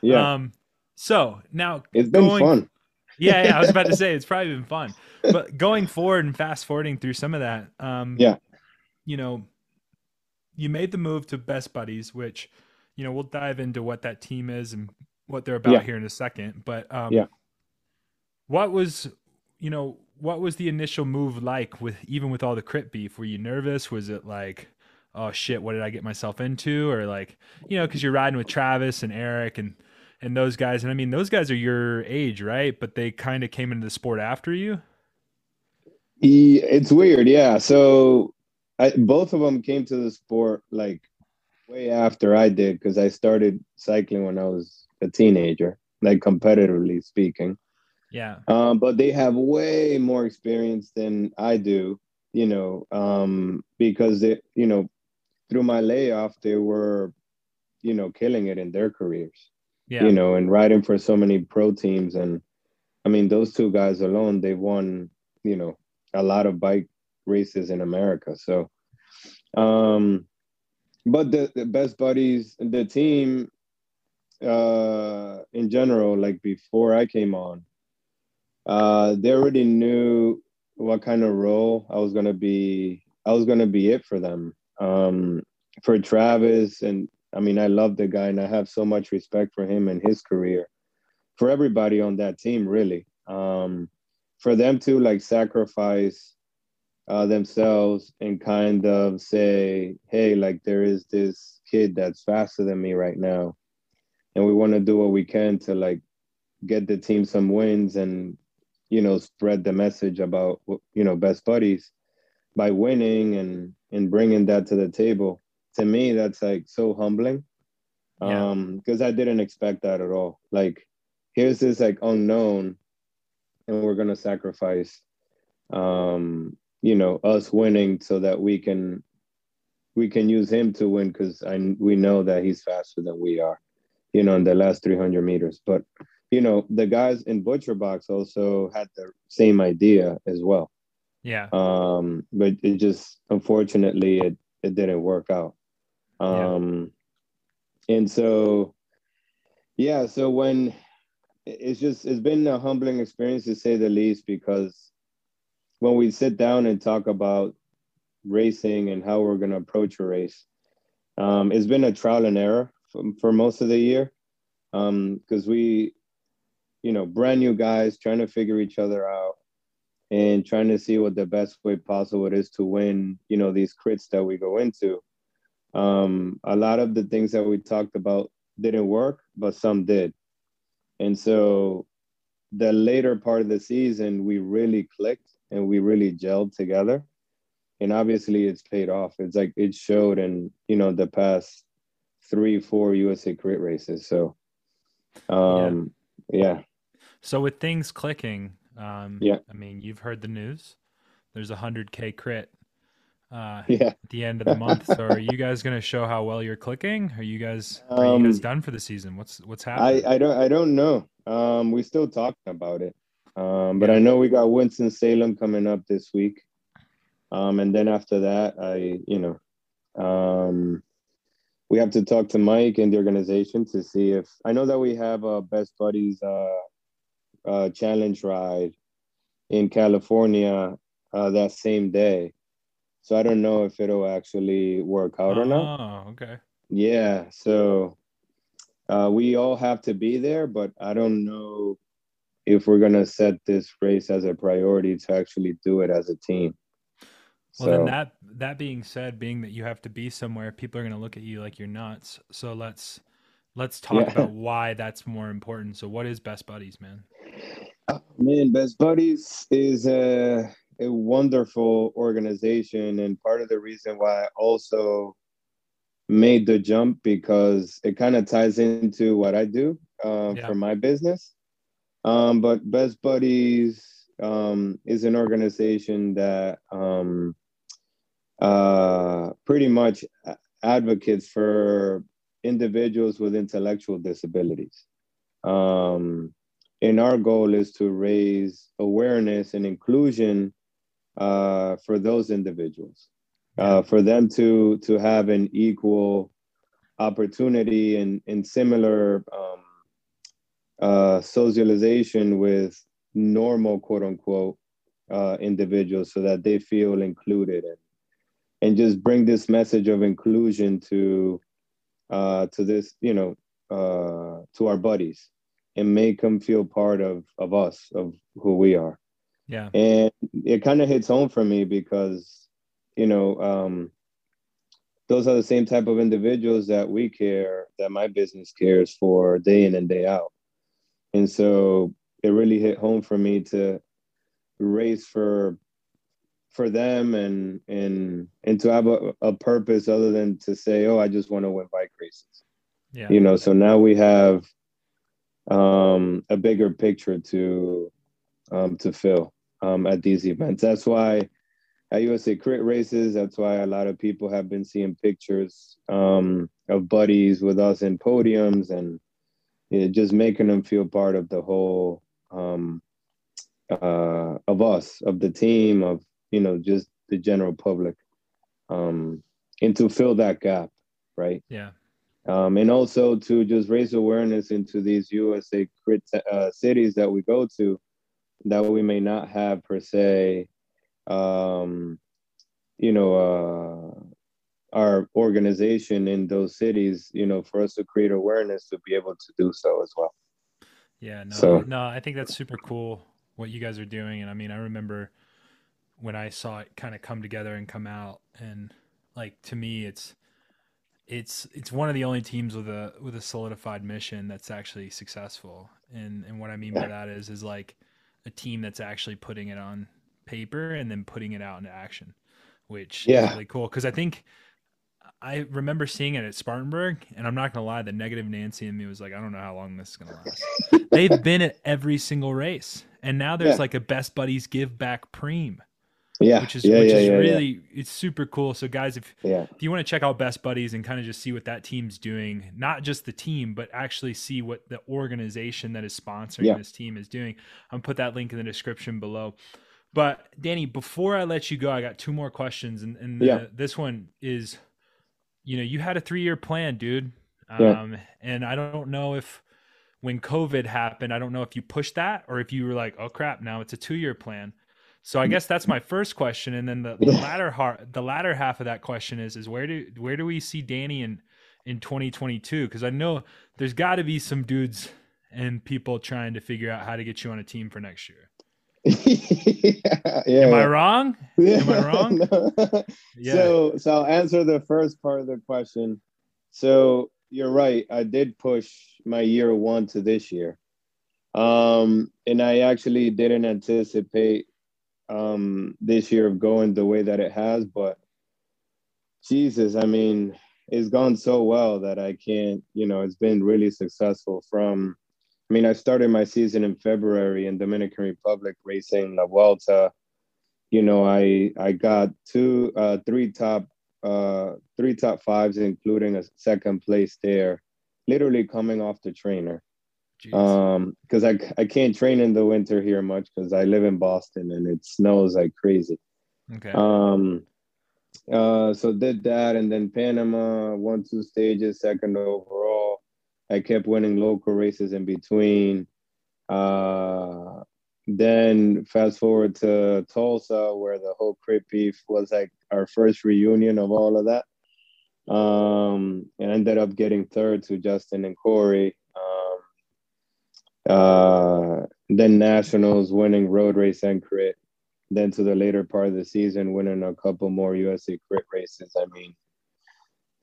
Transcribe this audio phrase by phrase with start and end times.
[0.03, 0.35] yeah.
[0.35, 0.53] Um,
[0.97, 2.71] so now it's been going- fun.
[3.19, 6.37] yeah, yeah, I was about to say it's probably been fun, but going forward and
[6.37, 8.37] fast forwarding through some of that, um, Yeah.
[9.05, 9.45] you know,
[10.57, 12.51] you made the move to Best Buddies, which
[12.97, 14.91] you know we'll dive into what that team is and
[15.27, 15.83] what they're about Yeah.
[15.83, 16.63] here in a second.
[16.65, 17.27] But um, Yeah.
[18.47, 19.09] what was
[19.59, 23.19] you know what was the initial move like with even with all the crit beef?
[23.19, 23.91] Were you nervous?
[23.91, 24.69] Was it like
[25.15, 26.91] oh shit, what did I get myself into?
[26.91, 27.37] Or like
[27.69, 29.75] you know because you're riding with Travis and Eric and
[30.27, 32.79] and those guys, and I mean those guys are your age, right?
[32.79, 34.83] But they kind of came into the sport after you.
[36.21, 37.59] It's weird, yeah.
[37.59, 38.35] So
[38.79, 41.03] I, both of them came to the sport like
[41.69, 47.03] way after I did because I started cycling when I was a teenager, like competitively
[47.05, 47.57] speaking.
[48.11, 52.01] Yeah, Um, but they have way more experience than I do,
[52.33, 54.89] you know, um, because they, you know,
[55.51, 57.13] through my layoff, they were,
[57.83, 59.51] you know, killing it in their careers,
[59.89, 62.15] yeah, you know, and riding for so many pro teams.
[62.15, 62.41] And
[63.05, 65.11] I mean, those two guys alone, they've won,
[65.45, 65.79] you know,
[66.15, 66.89] a lot of bike
[67.27, 68.37] races in America.
[68.37, 68.71] So,
[69.57, 70.27] um,
[71.05, 73.51] but the, the best buddies, the team,
[74.45, 77.65] uh, in general, like before I came on,
[78.67, 80.43] uh, they already knew
[80.75, 83.03] what kind of role I was gonna be.
[83.25, 84.55] I was gonna be it for them.
[84.81, 85.43] Um,
[85.83, 89.55] for Travis, and I mean, I love the guy, and I have so much respect
[89.55, 90.69] for him and his career.
[91.37, 93.89] For everybody on that team, really, um,
[94.39, 96.35] for them to like sacrifice
[97.09, 102.81] uh, themselves and kind of say, "Hey, like there is this kid that's faster than
[102.81, 103.57] me right now,
[104.35, 106.01] and we want to do what we can to like
[106.65, 108.37] get the team some wins and
[108.89, 110.61] you know spread the message about
[110.95, 111.91] you know best buddies
[112.57, 115.43] by winning and and bringing that to the table
[115.77, 117.45] to me that's like so humbling.
[118.21, 118.51] Yeah.
[118.51, 120.41] um because i didn't expect that at all.
[120.51, 120.87] Like
[121.35, 122.77] here's this like unknown
[123.69, 125.03] and we're gonna sacrifice
[125.73, 129.03] um you know us winning so that we can
[129.97, 133.41] we can use him to win because i we know that he's faster than we
[133.41, 133.59] are
[134.13, 135.61] you know in the last 300 meters.
[135.67, 135.83] But
[136.31, 140.71] you know the guys in butcher box also had the same idea as well.
[141.23, 145.55] Yeah, um but it just unfortunately it it didn't work out
[146.21, 146.91] um
[147.89, 148.75] and so
[149.77, 150.75] yeah so when
[151.45, 154.91] it's just it's been a humbling experience to say the least because
[155.81, 157.55] when we sit down and talk about
[158.25, 160.47] racing and how we're going to approach a race
[161.19, 164.13] um it's been a trial and error for, for most of the year.
[164.73, 165.93] Um because we
[166.83, 169.35] you know brand new guys trying to figure each other out
[170.11, 173.53] and trying to see what the best way possible it is to win you know
[173.53, 175.01] these crits that we go into
[175.77, 180.15] um a lot of the things that we talked about didn't work but some did.
[180.99, 181.87] And so
[182.53, 187.05] the later part of the season we really clicked and we really gelled together.
[187.81, 189.15] And obviously it's paid off.
[189.19, 191.65] It's like it showed in you know the past
[192.31, 194.09] three four usa crit races.
[194.09, 194.35] So
[195.29, 195.93] um
[196.33, 196.63] yeah.
[197.21, 199.39] So with things clicking, um, Yeah.
[199.51, 200.77] I mean, you've heard the news.
[201.35, 202.51] There's a hundred k crit
[203.33, 204.87] uh, yeah at the end of the month.
[204.87, 207.13] so are you guys going to show how well you're clicking?
[207.17, 209.17] Are you guys are you guys Um, done for the season?
[209.17, 210.07] What's what's I, happening?
[210.07, 211.09] I don't I don't know.
[211.27, 212.95] Um, we still talking about it.
[213.37, 213.97] Um, but Yeah.
[213.97, 216.43] I know we got Winston Salem coming up this week.
[217.33, 220.83] Um, and then after that, I you know, um,
[221.69, 224.79] we have to talk to Mike and the organization to see if I know that
[224.79, 226.47] we have a best buddies uh,
[227.45, 228.73] uh, challenge ride
[229.51, 230.77] in California
[231.13, 232.33] uh, that same day.
[233.07, 235.79] So I don't know if it'll actually work out or not.
[235.79, 236.39] Oh, okay.
[236.69, 237.97] Yeah, so
[238.89, 241.79] uh, we all have to be there, but I don't know
[242.47, 246.17] if we're gonna set this race as a priority to actually do it as a
[246.17, 246.57] team.
[247.61, 250.81] Well, so, then that that being said, being that you have to be somewhere, people
[250.81, 252.19] are gonna look at you like you're nuts.
[252.33, 252.99] So let's
[253.55, 254.13] let's talk yeah.
[254.15, 255.77] about why that's more important.
[255.77, 257.05] So, what is Best Buddies, man?
[258.19, 264.29] Man, Best Buddies is a a wonderful organization, and part of the reason why I
[264.37, 265.17] also
[266.09, 270.47] made the jump because it kind of ties into what I do uh, yeah.
[270.47, 271.33] for my business.
[272.05, 273.85] Um, but Best Buddies
[274.23, 277.35] um, is an organization that um,
[278.41, 280.05] uh, pretty much
[280.63, 282.05] advocates for
[282.45, 284.85] individuals with intellectual disabilities.
[285.43, 286.33] Um,
[286.83, 290.53] and our goal is to raise awareness and inclusion
[291.17, 293.09] uh, for those individuals
[293.59, 296.31] uh, for them to to have an equal
[296.99, 299.61] opportunity and, and similar um,
[300.81, 302.83] uh, socialization with
[303.15, 304.59] normal quote unquote
[305.11, 307.77] uh, individuals so that they feel included and
[308.63, 311.41] and just bring this message of inclusion to
[312.11, 313.37] uh, to this you know
[313.71, 315.31] uh, to our buddies
[315.77, 318.99] and make them feel part of of us of who we are
[319.49, 320.11] yeah and
[320.45, 322.47] it kind of hits home for me because
[322.97, 323.91] you know, um,
[325.09, 329.39] those are the same type of individuals that we care, that my business cares for
[329.39, 330.33] day in and day out.
[331.15, 333.81] And so it really hit home for me to
[334.59, 335.59] race for
[336.51, 340.99] for them and and and to have a, a purpose other than to say, oh,
[340.99, 342.43] I just want to win bike races.
[342.93, 343.09] Yeah.
[343.11, 344.45] You know, so now we have
[345.51, 347.93] um a bigger picture to
[348.51, 350.63] um to fill um at these events.
[350.63, 351.29] That's why
[351.91, 353.15] at USA Crit races.
[353.15, 357.83] That's why a lot of people have been seeing pictures um, of buddies with us
[357.83, 359.01] in podiums and
[359.71, 362.83] you know, just making them feel part of the whole um,
[363.71, 367.97] uh, of us, of the team, of you know, just the general public,
[368.69, 369.23] um,
[369.63, 370.71] and to fill that gap,
[371.17, 371.43] right?
[371.49, 371.71] Yeah.
[372.29, 377.23] Um, and also to just raise awareness into these USA crit uh, cities that we
[377.23, 377.79] go to
[378.45, 380.49] that we may not have per se
[381.07, 381.99] um,
[382.79, 388.69] you know, uh, our organization in those cities, you know, for us to create awareness
[388.69, 390.15] to be able to do so as well.
[391.01, 393.03] Yeah, no, so, no, I think that's super cool
[393.37, 394.23] what you guys are doing.
[394.23, 395.11] And I mean, I remember
[395.99, 398.73] when I saw it kind of come together and come out and
[399.15, 400.15] like, to me, it's,
[401.07, 404.91] it's, it's one of the only teams with a, with a solidified mission that's actually
[404.91, 405.71] successful.
[405.95, 407.77] And, and what I mean by that is, is like
[408.27, 409.87] a team that's actually putting it on
[410.27, 412.13] paper and then putting it out into action,
[412.67, 413.25] which yeah.
[413.25, 413.69] is really cool.
[413.69, 414.25] Because I think
[415.23, 418.77] I remember seeing it at Spartanburg, and I'm not gonna lie, the negative Nancy in
[418.77, 420.85] me was like, I don't know how long this is gonna last.
[420.91, 423.61] They've been at every single race, and now there's yeah.
[423.61, 425.59] like a best buddies give back preem.
[426.21, 428.55] Yeah, which is yeah, which yeah, is really it's super cool.
[428.55, 429.47] So guys, if yeah.
[429.55, 431.63] if you want to check out Best Buddies and kind of just see what that
[431.63, 436.57] team's doing, not just the team, but actually see what the organization that is sponsoring
[436.57, 437.37] this team is doing,
[437.71, 439.35] I'm put that link in the description below.
[439.93, 443.27] But Danny, before I let you go, I got two more questions, and, and the,
[443.27, 443.45] yeah.
[443.55, 444.59] this one is,
[445.45, 447.13] you know, you had a three year plan, dude,
[447.49, 447.99] um, yeah.
[448.21, 449.43] and I don't know if
[450.01, 452.95] when COVID happened, I don't know if you pushed that or if you were like,
[452.99, 454.53] oh crap, now it's a two year plan.
[455.07, 458.35] So I guess that's my first question, and then the, the latter heart, the latter
[458.35, 461.23] half of that question is, is where do where do we see Danny in
[461.65, 462.67] in 2022?
[462.67, 463.23] Because I know
[463.57, 464.89] there's got to be some dudes
[465.31, 468.09] and people trying to figure out how to get you on a team for next
[468.09, 468.31] year.
[468.85, 471.17] yeah, Am I wrong?
[471.39, 471.59] Yeah.
[471.59, 472.17] Am I wrong?
[472.33, 472.85] no.
[473.17, 473.33] yeah.
[473.33, 476.01] So, so I'll answer the first part of the question.
[476.51, 477.87] So you're right.
[477.93, 480.59] I did push my year one to this year,
[481.33, 484.47] um, and I actually didn't anticipate
[485.09, 487.65] um, this year of going the way that it has.
[487.65, 487.99] But
[489.29, 490.39] Jesus, I mean,
[490.69, 492.63] it's gone so well that I can't.
[492.75, 494.97] You know, it's been really successful from
[495.49, 499.93] I mean, I started my season in February in Dominican Republic racing La Vuelta.
[500.73, 503.69] You know, I I got two, uh, three top,
[504.03, 507.63] uh, three top fives, including a second place there,
[508.09, 509.63] literally coming off the trainer.
[510.33, 513.99] Um, because I I can't train in the winter here much because I live in
[513.99, 515.99] Boston and it snows like crazy.
[516.55, 516.73] Okay.
[516.73, 517.43] Um,
[518.31, 523.03] uh, so did that, and then Panama won two stages, second overall.
[523.51, 525.87] I kept winning local races in between.
[526.49, 527.63] Uh,
[528.07, 533.79] then fast forward to Tulsa, where the whole crit beef was like our first reunion
[533.79, 534.45] of all of that.
[535.33, 538.97] Um, and ended up getting third to Justin and Corey.
[540.89, 544.57] Uh, then nationals, winning road race and crit.
[545.11, 548.97] Then to the later part of the season, winning a couple more USA crit races.
[549.01, 549.35] I mean,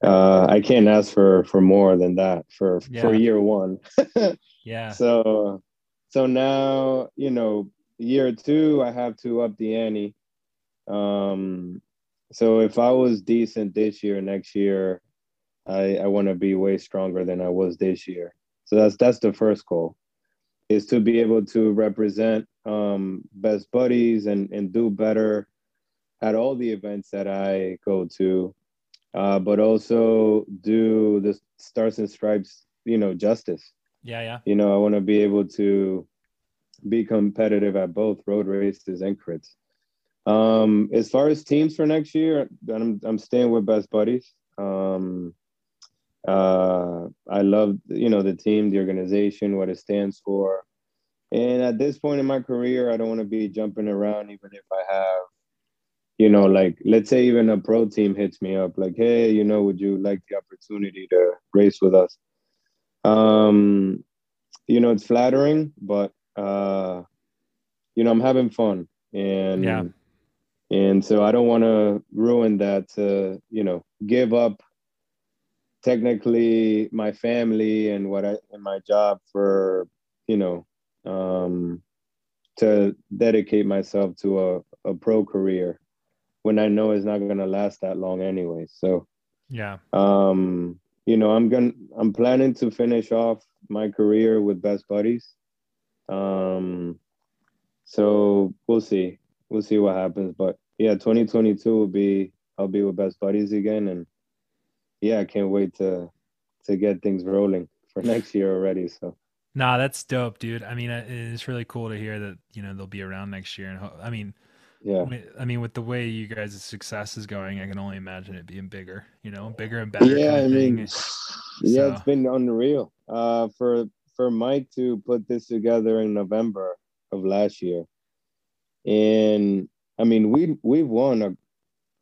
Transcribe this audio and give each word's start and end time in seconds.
uh, 0.04 0.48
I 0.50 0.62
can't 0.62 0.88
ask 0.88 1.14
for 1.14 1.44
for 1.46 1.62
more 1.62 1.98
than 1.98 2.16
that 2.16 2.46
for 2.58 2.82
yeah. 2.90 3.02
for 3.02 3.14
year 3.14 3.40
one. 3.40 3.80
yeah. 4.66 4.92
So 4.92 5.62
so 6.10 6.26
now 6.26 7.10
you 7.16 7.32
know 7.32 7.70
year 7.98 8.34
two, 8.34 8.84
I 8.84 8.92
have 8.92 9.18
to 9.18 9.42
up 9.42 9.58
the 9.58 9.76
ante. 9.76 10.16
Um, 10.88 11.82
so 12.32 12.60
if 12.60 12.78
I 12.78 12.92
was 12.92 13.22
decent 13.22 13.76
this 13.76 14.04
year, 14.04 14.22
next 14.22 14.56
year, 14.56 15.02
I 15.66 15.98
I 15.98 16.08
want 16.08 16.28
to 16.28 16.36
be 16.36 16.56
way 16.56 16.78
stronger 16.78 17.24
than 17.24 17.42
I 17.42 17.50
was 17.50 17.78
this 17.78 18.08
year. 18.08 18.34
So 18.66 18.76
that's 18.76 18.98
that's 18.98 19.20
the 19.20 19.34
first 19.34 19.66
goal, 19.66 19.96
is 20.70 20.86
to 20.88 21.00
be 21.00 21.20
able 21.20 21.46
to 21.46 21.72
represent 21.72 22.48
um, 22.66 23.24
best 23.34 23.72
buddies 23.72 24.26
and 24.26 24.52
and 24.52 24.72
do 24.72 24.90
better 24.90 25.48
at 26.22 26.36
all 26.36 26.56
the 26.56 26.72
events 26.72 27.10
that 27.10 27.28
I 27.28 27.78
go 27.84 28.06
to, 28.18 28.56
uh, 29.14 29.40
but 29.40 29.60
also 29.60 30.46
do 30.62 31.20
the 31.20 31.38
stars 31.58 32.00
and 32.00 32.10
stripes, 32.10 32.64
you 32.86 32.98
know, 32.98 33.14
justice. 33.14 33.74
Yeah, 34.04 34.22
yeah. 34.22 34.40
You 34.46 34.56
know, 34.56 34.74
I 34.74 34.78
want 34.78 34.96
to 34.96 35.02
be 35.02 35.20
able 35.20 35.46
to 35.60 36.08
be 36.88 37.06
competitive 37.06 37.76
at 37.76 37.94
both 37.94 38.22
road 38.26 38.48
races 38.48 39.02
and 39.02 39.20
crits. 39.20 39.56
Um, 40.26 40.90
as 40.94 41.10
far 41.10 41.28
as 41.28 41.44
teams 41.44 41.76
for 41.76 41.86
next 41.86 42.16
year, 42.16 42.48
I'm 42.74 43.02
I'm 43.04 43.18
staying 43.18 43.52
with 43.52 43.66
best 43.66 43.90
buddies. 43.90 44.34
Um, 44.58 45.34
uh, 46.28 47.08
I 47.30 47.42
love 47.42 47.78
you 47.88 48.10
know 48.10 48.22
the 48.22 48.36
team, 48.36 48.70
the 48.70 48.80
organization, 48.80 49.58
what 49.58 49.70
it 49.70 49.80
stands 49.80 50.22
for. 50.24 50.64
And 51.32 51.64
at 51.64 51.80
this 51.80 51.98
point 51.98 52.20
in 52.20 52.28
my 52.28 52.42
career, 52.42 52.92
I 52.92 52.98
don't 52.98 53.10
want 53.10 53.20
to 53.20 53.26
be 53.26 53.48
jumping 53.48 53.88
around, 53.88 54.30
even 54.30 54.52
if 54.52 54.64
I 54.72 54.94
have, 54.94 55.22
you 56.20 56.30
know, 56.30 56.46
like 56.46 56.78
let's 56.86 57.10
say 57.10 57.26
even 57.26 57.50
a 57.50 57.58
pro 57.58 57.90
team 57.90 58.14
hits 58.14 58.40
me 58.40 58.56
up, 58.56 58.78
like, 58.78 58.94
hey, 58.96 59.32
you 59.32 59.44
know, 59.44 59.64
would 59.64 59.80
you 59.80 59.98
like 59.98 60.22
the 60.30 60.38
opportunity 60.38 61.08
to 61.10 61.32
race 61.54 61.80
with 61.82 61.96
us? 61.96 62.16
Um, 63.04 64.04
you 64.68 64.80
know, 64.80 64.92
it's 64.92 65.06
flattering, 65.06 65.74
but 65.82 66.12
uh, 66.36 67.02
you 67.96 68.04
know, 68.04 68.12
I'm 68.12 68.22
having 68.22 68.50
fun, 68.50 68.88
and 69.14 69.64
yeah, 69.64 69.84
and 70.72 71.04
so 71.04 71.24
I 71.24 71.32
don't 71.32 71.48
want 71.48 71.64
to 71.64 72.04
ruin 72.14 72.58
that 72.60 72.90
to 72.94 73.42
you 73.50 73.64
know 73.64 73.84
give 74.06 74.34
up 74.34 74.62
technically 75.84 76.90
my 76.92 77.12
family 77.12 77.90
and 77.92 78.10
what 78.10 78.26
I 78.26 78.38
and 78.52 78.64
my 78.64 78.80
job 78.88 79.20
for 79.32 79.88
you 80.28 80.38
know 80.38 80.66
um, 81.06 81.82
to 82.58 82.96
dedicate 83.16 83.66
myself 83.66 84.16
to 84.18 84.40
a, 84.40 84.90
a 84.90 84.94
pro 84.94 85.26
career 85.26 85.80
when 86.44 86.60
I 86.60 86.68
know 86.68 86.92
it's 86.92 87.06
not 87.06 87.20
going 87.20 87.38
to 87.38 87.46
last 87.46 87.82
that 87.82 87.98
long 87.98 88.22
anyway. 88.22 88.68
So 88.70 89.08
yeah, 89.50 89.78
um, 89.92 90.80
you 91.06 91.18
know, 91.18 91.32
I'm 91.32 91.50
gonna 91.50 91.72
I'm 91.98 92.14
planning 92.14 92.54
to 92.56 92.72
finish 92.72 93.12
off 93.12 93.44
my 93.70 93.90
career 93.90 94.42
with 94.42 94.62
best 94.62 94.88
buddies. 94.88 95.34
Um, 96.10 97.00
so 97.86 98.54
we'll 98.68 98.82
see, 98.82 99.20
we'll 99.50 99.62
see 99.62 99.78
what 99.78 99.96
happens. 99.96 100.34
But 100.38 100.58
yeah, 100.78 100.94
2022 100.94 101.76
will 101.76 101.88
be 101.88 102.32
I'll 102.58 102.68
be 102.68 102.84
with 102.84 102.96
best 102.96 103.20
buddies 103.20 103.52
again, 103.52 103.88
and 103.88 104.06
yeah, 105.04 105.20
I 105.20 105.26
can't 105.26 105.50
wait 105.50 105.76
to 105.76 106.10
to 106.66 106.78
get 106.78 107.02
things 107.02 107.24
rolling 107.26 107.68
for 107.94 108.02
next 108.14 108.34
year 108.34 108.56
already. 108.56 108.88
So. 108.88 109.16
Nah, 109.54 109.78
that's 109.78 110.04
dope, 110.04 110.40
dude. 110.40 110.64
I 110.64 110.74
mean, 110.74 110.90
it's 110.90 111.48
really 111.48 111.66
cool 111.66 111.90
to 111.90 111.98
hear 111.98 112.18
that 112.18 112.38
you 112.54 112.64
know 112.64 112.74
they'll 112.74 112.88
be 112.88 113.02
around 113.02 113.30
next 113.30 113.58
year, 113.58 113.70
and 113.70 113.92
I 114.02 114.10
mean, 114.10 114.34
yeah, 114.82 115.06
I 115.40 115.46
mean, 115.46 115.62
with 115.62 115.74
the 115.74 115.82
way 115.82 116.08
you 116.08 116.28
guys' 116.28 116.64
success 116.64 117.18
is 117.18 117.28
going, 117.28 117.60
I 117.60 117.68
can 117.68 117.78
only 117.78 117.98
imagine 117.98 118.36
it 118.36 118.48
being 118.48 118.68
bigger. 118.68 119.06
You 119.22 119.32
know, 119.32 119.50
bigger 119.50 119.80
and 119.80 119.92
better. 119.92 120.18
Yeah, 120.18 120.36
I 120.36 120.48
mean, 120.48 120.88
so. 120.88 121.36
yeah, 121.62 121.94
it's 121.94 122.02
been 122.02 122.26
unreal. 122.26 122.92
Uh, 123.08 123.50
for 123.58 123.86
for 124.16 124.32
Mike 124.32 124.70
to 124.76 124.98
put 125.06 125.28
this 125.28 125.48
together 125.48 126.00
in 126.00 126.14
November 126.14 126.76
of 127.12 127.24
last 127.24 127.62
year, 127.62 127.84
and 128.86 129.70
I 130.00 130.06
mean, 130.06 130.32
we 130.32 130.58
we've 130.64 130.88
won 130.88 131.22
a, 131.22 131.38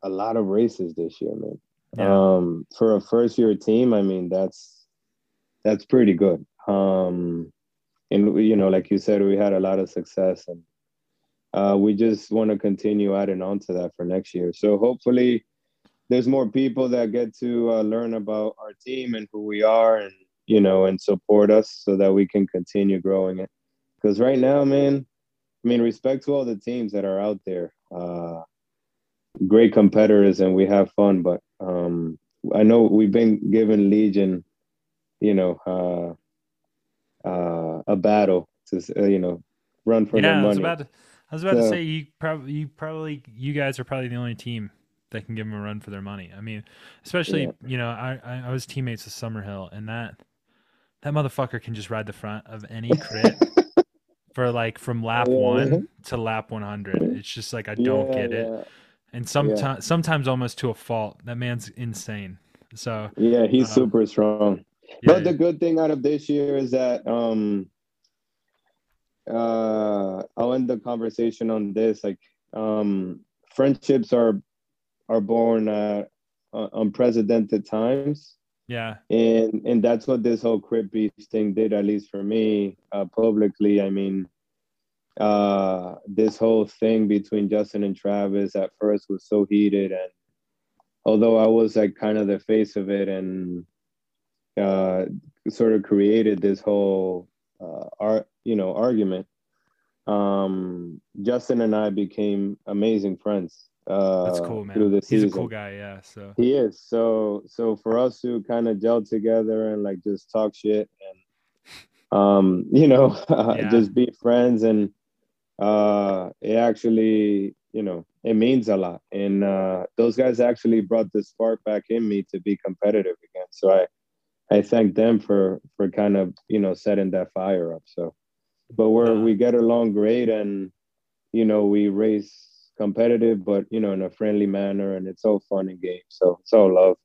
a 0.04 0.08
lot 0.08 0.36
of 0.36 0.46
races 0.46 0.94
this 0.94 1.20
year, 1.20 1.34
man. 1.34 1.60
Yeah. 1.96 2.36
Um, 2.36 2.66
for 2.76 2.96
a 2.96 3.00
first 3.00 3.38
year 3.38 3.54
team, 3.54 3.92
I 3.92 4.02
mean, 4.02 4.28
that's 4.28 4.86
that's 5.64 5.84
pretty 5.84 6.14
good. 6.14 6.44
Um, 6.66 7.52
and 8.10 8.42
you 8.44 8.56
know, 8.56 8.68
like 8.68 8.90
you 8.90 8.98
said, 8.98 9.22
we 9.22 9.36
had 9.36 9.52
a 9.52 9.60
lot 9.60 9.78
of 9.78 9.90
success, 9.90 10.44
and 10.48 10.62
uh, 11.52 11.76
we 11.76 11.94
just 11.94 12.30
want 12.30 12.50
to 12.50 12.58
continue 12.58 13.16
adding 13.16 13.42
on 13.42 13.58
to 13.60 13.72
that 13.74 13.92
for 13.96 14.04
next 14.04 14.34
year. 14.34 14.52
So 14.54 14.78
hopefully, 14.78 15.44
there's 16.08 16.28
more 16.28 16.48
people 16.48 16.88
that 16.90 17.12
get 17.12 17.36
to 17.38 17.72
uh, 17.72 17.82
learn 17.82 18.14
about 18.14 18.56
our 18.58 18.72
team 18.84 19.14
and 19.14 19.28
who 19.32 19.44
we 19.44 19.62
are, 19.62 19.98
and 19.98 20.12
you 20.46 20.60
know, 20.60 20.86
and 20.86 21.00
support 21.00 21.50
us 21.50 21.82
so 21.84 21.96
that 21.96 22.12
we 22.12 22.26
can 22.26 22.46
continue 22.46 23.00
growing 23.00 23.38
it. 23.38 23.50
Because 24.00 24.18
right 24.18 24.38
now, 24.38 24.64
man, 24.64 25.06
I 25.64 25.68
mean, 25.68 25.80
respect 25.80 26.24
to 26.24 26.34
all 26.34 26.44
the 26.44 26.56
teams 26.56 26.92
that 26.92 27.04
are 27.04 27.20
out 27.20 27.40
there. 27.46 27.74
Uh, 27.94 28.40
great 29.46 29.72
competitors, 29.72 30.40
and 30.40 30.54
we 30.54 30.66
have 30.66 30.92
fun. 30.92 31.22
But 31.22 31.40
um, 31.60 32.18
I 32.54 32.62
know 32.62 32.82
we've 32.82 33.12
been 33.12 33.50
given 33.50 33.90
Legion, 33.90 34.44
you 35.20 35.34
know, 35.34 36.16
uh, 37.24 37.28
uh, 37.28 37.82
a 37.86 37.96
battle 37.96 38.48
to 38.68 38.82
uh, 38.96 39.04
you 39.04 39.18
know 39.18 39.42
run 39.84 40.06
for 40.06 40.16
yeah, 40.16 40.22
their 40.22 40.34
money. 40.34 40.46
I 40.46 40.48
was 40.48 40.58
about 40.58 40.78
to, 40.78 40.88
I 41.30 41.34
was 41.34 41.42
about 41.42 41.54
so, 41.56 41.60
to 41.62 41.68
say 41.68 41.82
you 41.82 42.06
probably 42.18 42.52
you 42.52 42.68
probably 42.68 43.22
you 43.34 43.52
guys 43.52 43.78
are 43.78 43.84
probably 43.84 44.08
the 44.08 44.16
only 44.16 44.34
team 44.34 44.70
that 45.10 45.26
can 45.26 45.34
give 45.34 45.46
them 45.46 45.54
a 45.54 45.60
run 45.60 45.80
for 45.80 45.90
their 45.90 46.02
money. 46.02 46.30
I 46.36 46.40
mean, 46.40 46.64
especially 47.04 47.44
yeah. 47.44 47.52
you 47.64 47.78
know 47.78 47.88
I, 47.88 48.18
I 48.24 48.42
I 48.46 48.52
was 48.52 48.66
teammates 48.66 49.04
with 49.04 49.14
Summerhill, 49.14 49.70
and 49.72 49.88
that 49.88 50.16
that 51.02 51.12
motherfucker 51.12 51.62
can 51.62 51.74
just 51.74 51.90
ride 51.90 52.06
the 52.06 52.12
front 52.12 52.46
of 52.46 52.64
any 52.68 52.90
crit 53.00 53.36
for 54.34 54.50
like 54.50 54.78
from 54.78 55.02
lap 55.02 55.28
yeah. 55.28 55.34
one 55.34 55.88
to 56.04 56.16
lap 56.16 56.50
100. 56.50 57.02
It's 57.16 57.28
just 57.28 57.52
like 57.52 57.68
I 57.68 57.74
don't 57.74 58.10
get 58.12 58.32
it, 58.32 58.68
and 59.12 59.28
sometimes 59.28 59.84
sometimes 59.84 60.28
almost 60.28 60.58
to 60.58 60.70
a 60.70 60.74
fault. 60.74 61.20
That 61.24 61.36
man's 61.36 61.68
insane. 61.70 62.38
So 62.74 63.10
yeah, 63.16 63.46
he's 63.46 63.70
uh, 63.70 63.74
super 63.74 64.06
strong. 64.06 64.64
but 65.04 65.24
the 65.24 65.32
good 65.32 65.60
thing 65.60 65.78
out 65.78 65.90
of 65.90 66.02
this 66.02 66.28
year 66.28 66.56
is 66.56 66.70
that 66.72 67.06
um 67.06 67.68
uh 69.30 70.22
I'll 70.36 70.54
end 70.54 70.68
the 70.68 70.78
conversation 70.78 71.50
on 71.50 71.72
this. 71.72 72.02
Like 72.04 72.18
um 72.52 73.20
friendships 73.54 74.12
are 74.12 74.40
are 75.08 75.20
born 75.20 75.68
at 75.68 76.10
uh, 76.52 76.68
unprecedented 76.72 77.66
times 77.66 78.36
yeah. 78.72 78.96
And 79.10 79.62
and 79.66 79.84
that's 79.84 80.06
what 80.06 80.22
this 80.22 80.42
whole 80.42 80.60
Crit 80.60 80.90
Beef 80.90 81.12
thing 81.30 81.52
did, 81.52 81.72
at 81.72 81.84
least 81.84 82.10
for 82.10 82.22
me, 82.22 82.76
uh, 82.92 83.04
publicly. 83.04 83.82
I 83.82 83.90
mean, 83.90 84.26
uh, 85.20 85.96
this 86.06 86.36
whole 86.36 86.66
thing 86.66 87.08
between 87.08 87.48
Justin 87.48 87.84
and 87.84 87.96
Travis 87.96 88.56
at 88.56 88.70
first 88.78 89.06
was 89.08 89.24
so 89.24 89.46
heated, 89.48 89.92
and 89.92 90.10
although 91.04 91.36
I 91.36 91.46
was 91.46 91.76
like 91.76 91.94
kind 91.94 92.18
of 92.18 92.26
the 92.26 92.38
face 92.38 92.76
of 92.76 92.90
it 92.90 93.08
and 93.08 93.66
uh, 94.60 95.06
sort 95.48 95.72
of 95.72 95.82
created 95.82 96.40
this 96.40 96.60
whole 96.60 97.28
uh, 97.60 97.88
art, 97.98 98.28
you 98.44 98.56
know, 98.56 98.74
argument. 98.74 99.26
Um, 100.06 101.00
Justin 101.22 101.60
and 101.60 101.76
I 101.76 101.90
became 101.90 102.58
amazing 102.66 103.18
friends 103.18 103.70
uh, 103.86 104.24
That's 104.24 104.40
cool, 104.40 104.64
man. 104.64 104.74
Through 104.74 104.90
the 104.90 104.96
He's 104.96 105.08
season. 105.08 105.28
a 105.28 105.32
cool 105.32 105.48
guy, 105.48 105.72
yeah. 105.72 106.00
So 106.02 106.34
he 106.36 106.52
is. 106.52 106.80
So 106.80 107.42
so 107.46 107.76
for 107.76 107.98
us 107.98 108.20
to 108.20 108.42
kind 108.44 108.68
of 108.68 108.80
gel 108.80 109.02
together 109.02 109.72
and 109.72 109.82
like 109.82 110.02
just 110.04 110.30
talk 110.30 110.54
shit 110.54 110.88
and 111.00 112.18
um, 112.18 112.66
you 112.70 112.86
know, 112.86 113.18
yeah. 113.30 113.70
just 113.70 113.94
be 113.94 114.12
friends 114.20 114.62
and 114.62 114.90
uh 115.62 116.30
it 116.40 116.56
actually, 116.56 117.54
you 117.72 117.82
know, 117.82 118.04
it 118.24 118.34
means 118.34 118.68
a 118.68 118.76
lot. 118.76 119.00
And 119.12 119.44
uh 119.44 119.84
those 119.96 120.16
guys 120.16 120.40
actually 120.40 120.80
brought 120.80 121.12
the 121.12 121.22
spark 121.22 121.62
back 121.64 121.84
in 121.88 122.08
me 122.08 122.24
to 122.30 122.40
be 122.40 122.58
competitive 122.64 123.16
again. 123.28 123.46
So 123.50 123.70
I 123.70 123.86
I 124.50 124.62
thank 124.62 124.94
them 124.94 125.20
for 125.20 125.60
for 125.76 125.88
kind 125.90 126.16
of, 126.16 126.34
you 126.48 126.58
know, 126.58 126.74
setting 126.74 127.10
that 127.12 127.32
fire 127.32 127.74
up. 127.74 127.82
So 127.86 128.14
but 128.70 128.90
we're 128.90 129.18
we 129.20 129.34
get 129.34 129.54
along 129.54 129.92
great 129.92 130.28
and 130.28 130.72
you 131.32 131.44
know, 131.46 131.64
we 131.64 131.88
race 131.88 132.52
competitive, 132.78 133.44
but 133.44 133.64
you 133.70 133.80
know, 133.80 133.92
in 133.92 134.02
a 134.02 134.10
friendly 134.10 134.46
manner, 134.46 134.96
and 134.96 135.06
it's 135.06 135.24
all 135.24 135.40
fun 135.48 135.68
and 135.68 135.80
games. 135.80 136.02
So 136.08 136.38
it's 136.40 136.52
all 136.52 136.74
love. 136.74 136.96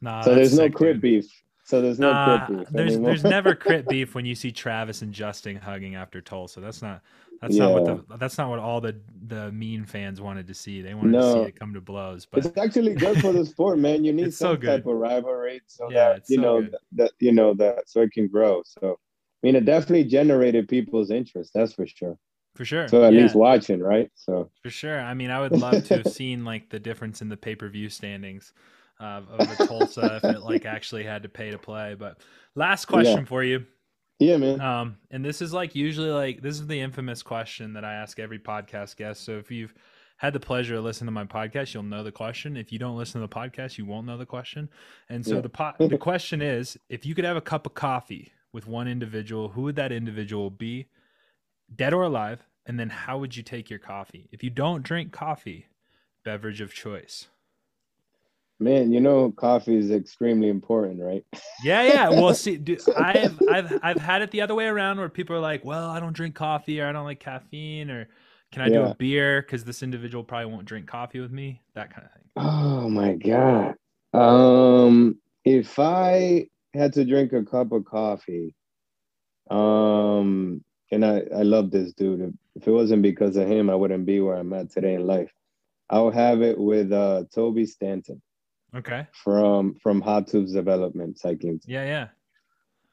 Nah, 0.00 0.22
so 0.22 0.34
there's 0.34 0.56
no 0.56 0.68
dude. 0.68 1.00
beef. 1.00 1.26
So 1.72 1.80
there's 1.80 1.98
no 1.98 2.12
crit 2.12 2.58
beef. 2.58 2.68
There's 2.68 2.92
anymore. 2.92 3.10
there's 3.12 3.24
never 3.24 3.54
crit 3.54 3.88
beef 3.88 4.14
when 4.14 4.26
you 4.26 4.34
see 4.34 4.52
Travis 4.52 5.00
and 5.00 5.10
Justin 5.10 5.56
hugging 5.56 5.94
after 5.94 6.20
Tulsa. 6.20 6.60
That's 6.60 6.82
not 6.82 7.00
that's 7.40 7.54
yeah. 7.54 7.62
not 7.62 7.72
what 7.72 7.84
the 7.86 8.16
that's 8.18 8.36
not 8.36 8.50
what 8.50 8.58
all 8.58 8.82
the 8.82 8.94
the 9.28 9.50
mean 9.52 9.86
fans 9.86 10.20
wanted 10.20 10.46
to 10.48 10.52
see. 10.52 10.82
They 10.82 10.92
wanted 10.92 11.12
no. 11.12 11.20
to 11.20 11.32
see 11.32 11.48
it 11.48 11.58
come 11.58 11.72
to 11.72 11.80
blows. 11.80 12.26
But 12.26 12.44
it's 12.44 12.58
actually 12.58 12.92
good 12.92 13.22
for 13.22 13.32
the 13.32 13.46
sport, 13.46 13.78
man. 13.78 14.04
You 14.04 14.12
need 14.12 14.34
some 14.34 14.54
so 14.54 14.56
type 14.56 14.84
of 14.84 14.96
rivalry 14.96 15.62
so 15.66 15.90
yeah, 15.90 16.10
that 16.10 16.24
you 16.28 16.36
so 16.36 16.42
know 16.42 16.60
that, 16.60 16.80
that 16.92 17.10
you 17.20 17.32
know 17.32 17.54
that 17.54 17.88
so 17.88 18.02
it 18.02 18.12
can 18.12 18.28
grow. 18.28 18.62
So 18.66 18.98
I 19.42 19.46
mean, 19.46 19.56
it 19.56 19.64
definitely 19.64 20.04
generated 20.04 20.68
people's 20.68 21.10
interest. 21.10 21.52
That's 21.54 21.72
for 21.72 21.86
sure. 21.86 22.18
For 22.54 22.66
sure. 22.66 22.86
So 22.86 23.02
at 23.02 23.14
yeah. 23.14 23.22
least 23.22 23.34
watching, 23.34 23.80
right? 23.80 24.10
So 24.14 24.50
for 24.62 24.68
sure. 24.68 25.00
I 25.00 25.14
mean, 25.14 25.30
I 25.30 25.40
would 25.40 25.52
love 25.52 25.84
to 25.86 25.96
have 25.96 26.12
seen 26.12 26.44
like 26.44 26.68
the 26.68 26.78
difference 26.78 27.22
in 27.22 27.30
the 27.30 27.36
pay 27.38 27.54
per 27.54 27.70
view 27.70 27.88
standings 27.88 28.52
uh, 29.02 29.22
of 29.28 29.58
the 29.58 29.66
Tulsa 29.66 30.20
if 30.22 30.24
it 30.24 30.40
like 30.42 30.64
actually 30.64 31.04
had 31.04 31.24
to 31.24 31.28
pay 31.28 31.50
to 31.50 31.58
play. 31.58 31.94
But 31.98 32.20
last 32.54 32.86
question 32.86 33.20
yeah. 33.20 33.24
for 33.24 33.42
you. 33.42 33.66
Yeah, 34.18 34.36
man. 34.36 34.60
Um, 34.60 34.98
and 35.10 35.24
this 35.24 35.42
is 35.42 35.52
like 35.52 35.74
usually 35.74 36.10
like 36.10 36.40
this 36.40 36.60
is 36.60 36.66
the 36.66 36.80
infamous 36.80 37.22
question 37.22 37.72
that 37.72 37.84
I 37.84 37.94
ask 37.94 38.18
every 38.18 38.38
podcast 38.38 38.96
guest. 38.96 39.24
So 39.24 39.38
if 39.38 39.50
you've 39.50 39.74
had 40.18 40.32
the 40.32 40.40
pleasure 40.40 40.76
of 40.76 40.84
listening 40.84 41.08
to 41.08 41.12
my 41.12 41.24
podcast, 41.24 41.74
you'll 41.74 41.82
know 41.82 42.04
the 42.04 42.12
question. 42.12 42.56
If 42.56 42.70
you 42.70 42.78
don't 42.78 42.96
listen 42.96 43.20
to 43.20 43.26
the 43.26 43.34
podcast, 43.34 43.76
you 43.76 43.84
won't 43.84 44.06
know 44.06 44.16
the 44.16 44.26
question. 44.26 44.68
And 45.08 45.26
so 45.26 45.36
yeah. 45.36 45.40
the 45.40 45.48
po- 45.48 45.74
the 45.88 45.98
question 45.98 46.40
is, 46.40 46.78
if 46.88 47.04
you 47.04 47.14
could 47.16 47.24
have 47.24 47.36
a 47.36 47.40
cup 47.40 47.66
of 47.66 47.74
coffee 47.74 48.32
with 48.52 48.68
one 48.68 48.86
individual, 48.86 49.48
who 49.48 49.62
would 49.62 49.76
that 49.76 49.90
individual 49.90 50.50
be, 50.50 50.86
dead 51.74 51.92
or 51.92 52.02
alive? 52.02 52.44
And 52.64 52.78
then 52.78 52.90
how 52.90 53.18
would 53.18 53.36
you 53.36 53.42
take 53.42 53.68
your 53.68 53.80
coffee? 53.80 54.28
If 54.30 54.44
you 54.44 54.50
don't 54.50 54.84
drink 54.84 55.10
coffee, 55.10 55.66
beverage 56.24 56.60
of 56.60 56.72
choice. 56.72 57.26
Man, 58.62 58.92
you 58.92 59.00
know, 59.00 59.32
coffee 59.32 59.76
is 59.76 59.90
extremely 59.90 60.48
important, 60.48 61.00
right? 61.00 61.24
yeah, 61.64 61.82
yeah. 61.82 62.08
Well, 62.08 62.34
see, 62.34 62.56
dude, 62.56 62.80
I've 62.96 63.38
I've 63.50 63.80
I've 63.82 64.00
had 64.00 64.22
it 64.22 64.30
the 64.30 64.40
other 64.40 64.54
way 64.54 64.66
around 64.66 64.98
where 64.98 65.08
people 65.08 65.34
are 65.34 65.40
like, 65.40 65.64
"Well, 65.64 65.90
I 65.90 65.98
don't 65.98 66.12
drink 66.12 66.34
coffee, 66.34 66.80
or 66.80 66.86
I 66.86 66.92
don't 66.92 67.04
like 67.04 67.20
caffeine, 67.20 67.90
or 67.90 68.08
can 68.52 68.62
I 68.62 68.66
yeah. 68.66 68.78
do 68.78 68.82
a 68.84 68.94
beer 68.94 69.42
because 69.42 69.64
this 69.64 69.82
individual 69.82 70.22
probably 70.22 70.52
won't 70.52 70.64
drink 70.64 70.86
coffee 70.86 71.20
with 71.20 71.32
me?" 71.32 71.60
That 71.74 71.92
kind 71.92 72.06
of 72.06 72.12
thing. 72.12 72.22
Oh 72.36 72.88
my 72.88 73.14
god. 73.14 73.74
Um, 74.14 75.18
if 75.44 75.78
I 75.78 76.46
had 76.74 76.92
to 76.94 77.04
drink 77.04 77.32
a 77.32 77.44
cup 77.44 77.72
of 77.72 77.84
coffee, 77.84 78.54
um, 79.50 80.62
and 80.92 81.04
I 81.04 81.22
I 81.34 81.42
love 81.42 81.70
this 81.70 81.92
dude. 81.94 82.36
If 82.54 82.68
it 82.68 82.70
wasn't 82.70 83.02
because 83.02 83.36
of 83.36 83.48
him, 83.48 83.70
I 83.70 83.74
wouldn't 83.74 84.06
be 84.06 84.20
where 84.20 84.36
I'm 84.36 84.52
at 84.52 84.70
today 84.70 84.94
in 84.94 85.06
life. 85.06 85.32
I 85.90 85.98
will 85.98 86.10
have 86.10 86.42
it 86.42 86.58
with 86.58 86.92
uh 86.92 87.24
Toby 87.34 87.66
Stanton. 87.66 88.22
Okay. 88.74 89.06
From 89.12 89.74
from 89.74 90.00
Hot 90.00 90.26
Tubes 90.26 90.52
Development 90.52 91.18
Cycling. 91.18 91.60
Yeah, 91.66 91.84
yeah. 91.84 92.08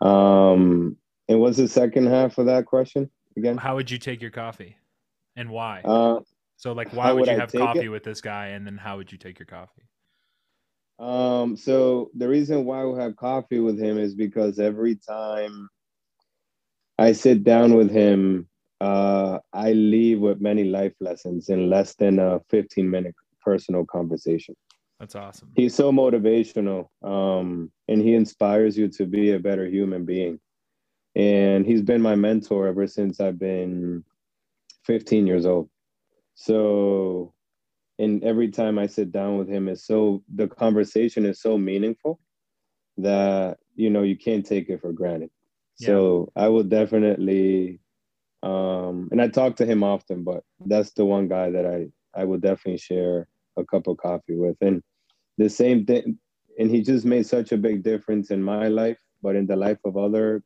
Um, 0.01 0.97
and 1.27 1.39
what's 1.39 1.57
the 1.57 1.67
second 1.67 2.07
half 2.07 2.37
of 2.37 2.47
that 2.47 2.65
question 2.65 3.09
again? 3.37 3.57
How 3.57 3.75
would 3.75 3.89
you 3.89 3.97
take 3.97 4.21
your 4.21 4.31
coffee, 4.31 4.75
and 5.35 5.49
why? 5.49 5.81
Uh, 5.81 6.19
so 6.57 6.73
like, 6.73 6.91
why 6.91 7.11
would, 7.11 7.21
would, 7.21 7.29
you 7.29 7.39
have 7.39 7.53
coffee 7.53 7.85
it? 7.85 7.89
with 7.89 8.03
this 8.03 8.19
guy, 8.19 8.47
and 8.47 8.65
then 8.65 8.77
how 8.77 8.97
would 8.97 9.11
you 9.11 9.17
take 9.17 9.39
your 9.39 9.45
coffee? 9.45 9.83
Um, 10.99 11.55
so 11.55 12.11
the 12.13 12.27
reason 12.27 12.65
why 12.65 12.83
we 12.83 12.99
have 12.99 13.15
coffee 13.15 13.59
with 13.59 13.79
him 13.79 13.97
is 13.97 14.13
because 14.13 14.59
every 14.59 14.95
time 14.95 15.69
I 16.97 17.13
sit 17.13 17.45
down 17.45 17.75
with 17.75 17.89
him, 17.89 18.49
uh, 18.81 19.39
I 19.53 19.71
leave 19.71 20.19
with 20.19 20.41
many 20.41 20.65
life 20.65 20.93
lessons 20.99 21.47
in 21.47 21.69
less 21.69 21.95
than 21.95 22.19
a 22.19 22.41
15 22.49 22.89
minute 22.89 23.15
personal 23.41 23.85
conversation. 23.85 24.55
That's 24.99 25.15
awesome. 25.15 25.51
He's 25.55 25.73
so 25.73 25.91
motivational, 25.91 26.89
um, 27.03 27.71
and 27.87 28.01
he 28.01 28.15
inspires 28.15 28.77
you 28.77 28.89
to 28.89 29.05
be 29.05 29.31
a 29.31 29.39
better 29.39 29.65
human 29.65 30.03
being. 30.03 30.39
And 31.15 31.65
he's 31.65 31.81
been 31.81 32.01
my 32.01 32.15
mentor 32.15 32.67
ever 32.67 32.85
since 32.85 33.19
I've 33.19 33.39
been 33.39 34.03
15 34.83 35.25
years 35.25 35.45
old. 35.45 35.69
So, 36.35 37.33
and 37.97 38.23
every 38.23 38.49
time 38.49 38.77
I 38.77 38.87
sit 38.87 39.11
down 39.11 39.37
with 39.37 39.47
him, 39.47 39.69
is 39.69 39.85
so 39.85 40.23
the 40.33 40.47
conversation 40.47 41.25
is 41.25 41.41
so 41.41 41.57
meaningful 41.57 42.19
that 42.97 43.57
you 43.75 43.89
know 43.89 44.03
you 44.03 44.17
can't 44.17 44.45
take 44.45 44.69
it 44.69 44.81
for 44.81 44.91
granted. 44.91 45.31
Yeah. 45.79 45.87
So 45.87 46.31
I 46.35 46.49
will 46.49 46.63
definitely, 46.63 47.79
um, 48.43 49.07
and 49.11 49.21
I 49.21 49.29
talk 49.29 49.55
to 49.57 49.65
him 49.65 49.81
often, 49.81 50.23
but 50.25 50.43
that's 50.65 50.91
the 50.91 51.05
one 51.05 51.29
guy 51.29 51.51
that 51.51 51.65
I 51.65 51.87
I 52.13 52.25
will 52.25 52.39
definitely 52.39 52.79
share 52.79 53.27
a 53.57 53.65
cup 53.65 53.87
of 53.87 53.97
coffee 53.97 54.35
with. 54.35 54.57
And 54.61 54.83
the 55.39 55.49
same 55.49 55.85
thing, 55.85 56.19
and 56.59 56.69
he 56.69 56.81
just 56.81 57.05
made 57.05 57.25
such 57.25 57.53
a 57.53 57.57
big 57.57 57.81
difference 57.81 58.29
in 58.29 58.43
my 58.43 58.67
life, 58.67 58.99
but 59.23 59.37
in 59.37 59.47
the 59.47 59.55
life 59.55 59.79
of 59.85 59.95
other 59.95 60.43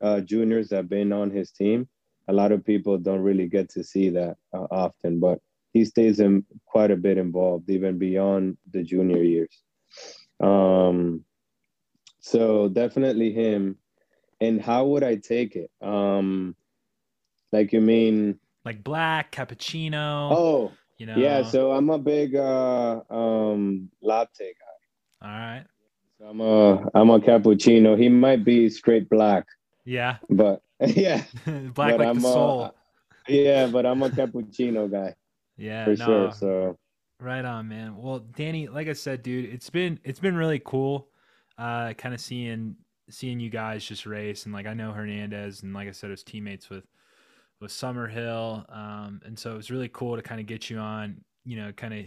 uh, 0.00 0.20
juniors 0.20 0.70
that 0.70 0.76
have 0.76 0.88
been 0.88 1.12
on 1.12 1.30
his 1.30 1.50
team. 1.52 1.86
A 2.28 2.32
lot 2.32 2.50
of 2.50 2.64
people 2.64 2.98
don't 2.98 3.20
really 3.20 3.46
get 3.46 3.68
to 3.70 3.84
see 3.84 4.08
that 4.10 4.36
uh, 4.54 4.66
often, 4.70 5.20
but 5.20 5.38
he 5.74 5.84
stays 5.84 6.18
in 6.18 6.44
quite 6.64 6.90
a 6.90 6.96
bit 6.96 7.18
involved, 7.18 7.68
even 7.68 7.98
beyond 7.98 8.56
the 8.72 8.82
junior 8.82 9.22
years. 9.22 9.62
Um, 10.42 11.24
so 12.20 12.68
definitely 12.68 13.32
him. 13.32 13.76
And 14.40 14.60
how 14.60 14.86
would 14.86 15.04
I 15.04 15.16
take 15.16 15.56
it? 15.56 15.70
Um, 15.82 16.56
like 17.52 17.72
you 17.72 17.82
mean 17.82 18.40
like 18.64 18.82
black 18.82 19.30
cappuccino? 19.30 20.32
Oh, 20.32 20.72
you 20.98 21.06
know? 21.06 21.16
Yeah, 21.16 21.42
so 21.42 21.72
I'm 21.72 21.90
a 21.90 21.98
big 21.98 22.34
uh, 22.34 23.00
um, 23.10 23.90
latte 24.02 24.52
guy. 24.54 25.28
All 25.28 25.36
right. 25.38 25.64
So 26.18 26.26
I'm 26.26 26.40
a 26.40 26.90
I'm 26.94 27.10
a 27.10 27.20
cappuccino. 27.20 27.98
He 27.98 28.08
might 28.08 28.44
be 28.44 28.68
straight 28.70 29.08
black. 29.08 29.46
Yeah. 29.84 30.16
But 30.30 30.62
yeah. 30.80 31.22
black 31.44 31.74
but 31.74 31.98
like 31.98 32.08
I'm 32.08 32.20
the 32.20 32.32
soul. 32.32 32.62
A, 32.62 32.72
yeah, 33.28 33.66
but 33.66 33.84
I'm 33.84 34.02
a 34.02 34.08
cappuccino 34.08 34.90
guy. 34.90 35.14
Yeah, 35.56 35.84
for 35.84 35.96
no. 35.96 36.06
sure. 36.06 36.32
So 36.32 36.78
right 37.20 37.44
on, 37.44 37.68
man. 37.68 37.96
Well, 37.96 38.20
Danny, 38.20 38.68
like 38.68 38.88
I 38.88 38.92
said, 38.92 39.22
dude, 39.22 39.52
it's 39.52 39.70
been 39.70 39.98
it's 40.04 40.20
been 40.20 40.36
really 40.36 40.60
cool, 40.64 41.08
uh, 41.58 41.92
kind 41.94 42.14
of 42.14 42.20
seeing 42.20 42.76
seeing 43.08 43.38
you 43.38 43.50
guys 43.50 43.84
just 43.84 44.04
race 44.04 44.46
and 44.46 44.54
like 44.54 44.66
I 44.66 44.74
know 44.74 44.92
Hernandez 44.92 45.62
and 45.62 45.72
like 45.74 45.88
I 45.88 45.92
said, 45.92 46.10
his 46.10 46.22
teammates 46.22 46.68
with 46.70 46.84
with 47.60 47.70
Summerhill. 47.70 48.64
Um, 48.74 49.20
and 49.24 49.38
so 49.38 49.52
it 49.52 49.56
was 49.56 49.70
really 49.70 49.88
cool 49.88 50.16
to 50.16 50.22
kind 50.22 50.40
of 50.40 50.46
get 50.46 50.70
you 50.70 50.78
on, 50.78 51.22
you 51.44 51.56
know, 51.56 51.72
kind 51.72 51.94
of 51.94 52.04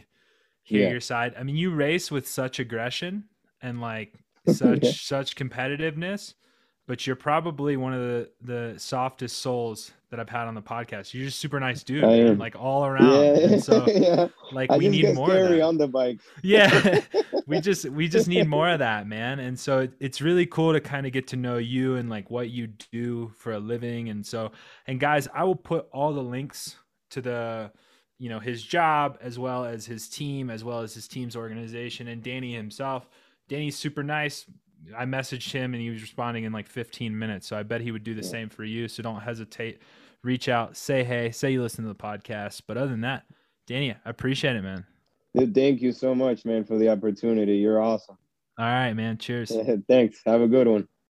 hear 0.63 0.83
yeah. 0.83 0.91
your 0.91 1.01
side. 1.01 1.33
I 1.37 1.43
mean, 1.43 1.55
you 1.55 1.71
race 1.71 2.11
with 2.11 2.27
such 2.27 2.59
aggression 2.59 3.25
and 3.61 3.81
like 3.81 4.13
such 4.47 4.83
yeah. 4.83 4.91
such 4.93 5.35
competitiveness, 5.35 6.33
but 6.87 7.05
you're 7.05 7.15
probably 7.15 7.77
one 7.77 7.93
of 7.93 8.01
the 8.01 8.29
the 8.41 8.79
softest 8.79 9.37
souls 9.37 9.91
that 10.09 10.19
I've 10.19 10.29
had 10.29 10.47
on 10.47 10.55
the 10.55 10.61
podcast. 10.61 11.13
You're 11.13 11.25
just 11.25 11.39
super 11.39 11.59
nice 11.59 11.83
dude, 11.83 12.01
man, 12.01 12.37
like 12.37 12.55
all 12.55 12.85
around. 12.87 13.37
Yeah. 13.37 13.57
So 13.57 13.85
yeah. 13.87 14.27
like 14.51 14.71
I 14.71 14.77
we 14.77 14.89
need 14.89 15.13
more 15.15 15.35
of 15.35 15.49
that. 15.49 15.61
on 15.61 15.77
the 15.77 15.87
bike. 15.87 16.19
yeah. 16.43 17.01
we 17.45 17.59
just 17.61 17.89
we 17.89 18.07
just 18.07 18.27
need 18.27 18.47
more 18.47 18.69
of 18.69 18.79
that, 18.79 19.07
man. 19.07 19.39
And 19.39 19.59
so 19.59 19.79
it, 19.79 19.93
it's 19.99 20.21
really 20.21 20.45
cool 20.45 20.73
to 20.73 20.79
kind 20.79 21.05
of 21.05 21.11
get 21.11 21.27
to 21.27 21.35
know 21.35 21.57
you 21.57 21.95
and 21.95 22.09
like 22.09 22.29
what 22.29 22.49
you 22.49 22.67
do 22.91 23.31
for 23.37 23.53
a 23.53 23.59
living. 23.59 24.09
And 24.09 24.25
so 24.25 24.51
and 24.87 24.99
guys, 24.99 25.27
I 25.33 25.43
will 25.43 25.55
put 25.55 25.87
all 25.91 26.13
the 26.13 26.23
links 26.23 26.75
to 27.11 27.21
the 27.21 27.71
you 28.17 28.29
know 28.29 28.39
his 28.39 28.61
job 28.63 29.17
as 29.21 29.39
well 29.39 29.65
as 29.65 29.85
his 29.85 30.09
team 30.09 30.49
as 30.49 30.63
well 30.63 30.81
as 30.81 30.93
his 30.93 31.07
team's 31.07 31.35
organization 31.35 32.07
and 32.07 32.23
Danny 32.23 32.53
himself. 32.53 33.09
Danny's 33.47 33.75
super 33.75 34.03
nice, 34.03 34.45
I 34.97 35.05
messaged 35.05 35.51
him 35.51 35.73
and 35.73 35.81
he 35.81 35.89
was 35.89 36.01
responding 36.01 36.43
in 36.43 36.51
like 36.51 36.67
15 36.67 37.17
minutes. 37.17 37.47
So 37.47 37.57
I 37.57 37.63
bet 37.63 37.81
he 37.81 37.91
would 37.91 38.03
do 38.03 38.13
the 38.13 38.23
same 38.23 38.49
for 38.49 38.63
you. 38.63 38.87
So 38.87 39.03
don't 39.03 39.21
hesitate. 39.21 39.79
Reach 40.23 40.49
out, 40.49 40.75
say 40.75 41.03
hey, 41.03 41.31
say 41.31 41.51
you 41.51 41.61
listen 41.61 41.83
to 41.85 41.89
the 41.89 41.95
podcast. 41.95 42.63
But 42.67 42.77
other 42.77 42.89
than 42.89 43.01
that, 43.01 43.25
Danny, 43.67 43.91
I 43.91 44.09
appreciate 44.09 44.55
it, 44.55 44.61
man. 44.61 44.85
Dude, 45.35 45.53
thank 45.53 45.81
you 45.81 45.91
so 45.91 46.15
much, 46.15 46.43
man, 46.43 46.63
for 46.63 46.77
the 46.77 46.89
opportunity. 46.89 47.57
You're 47.57 47.81
awesome. 47.81 48.17
All 48.57 48.65
right, 48.65 48.93
man. 48.93 49.17
Cheers. 49.17 49.55
Thanks. 49.87 50.21
Have 50.25 50.41
a 50.41 50.47
good 50.47 50.67
one. 50.67 50.87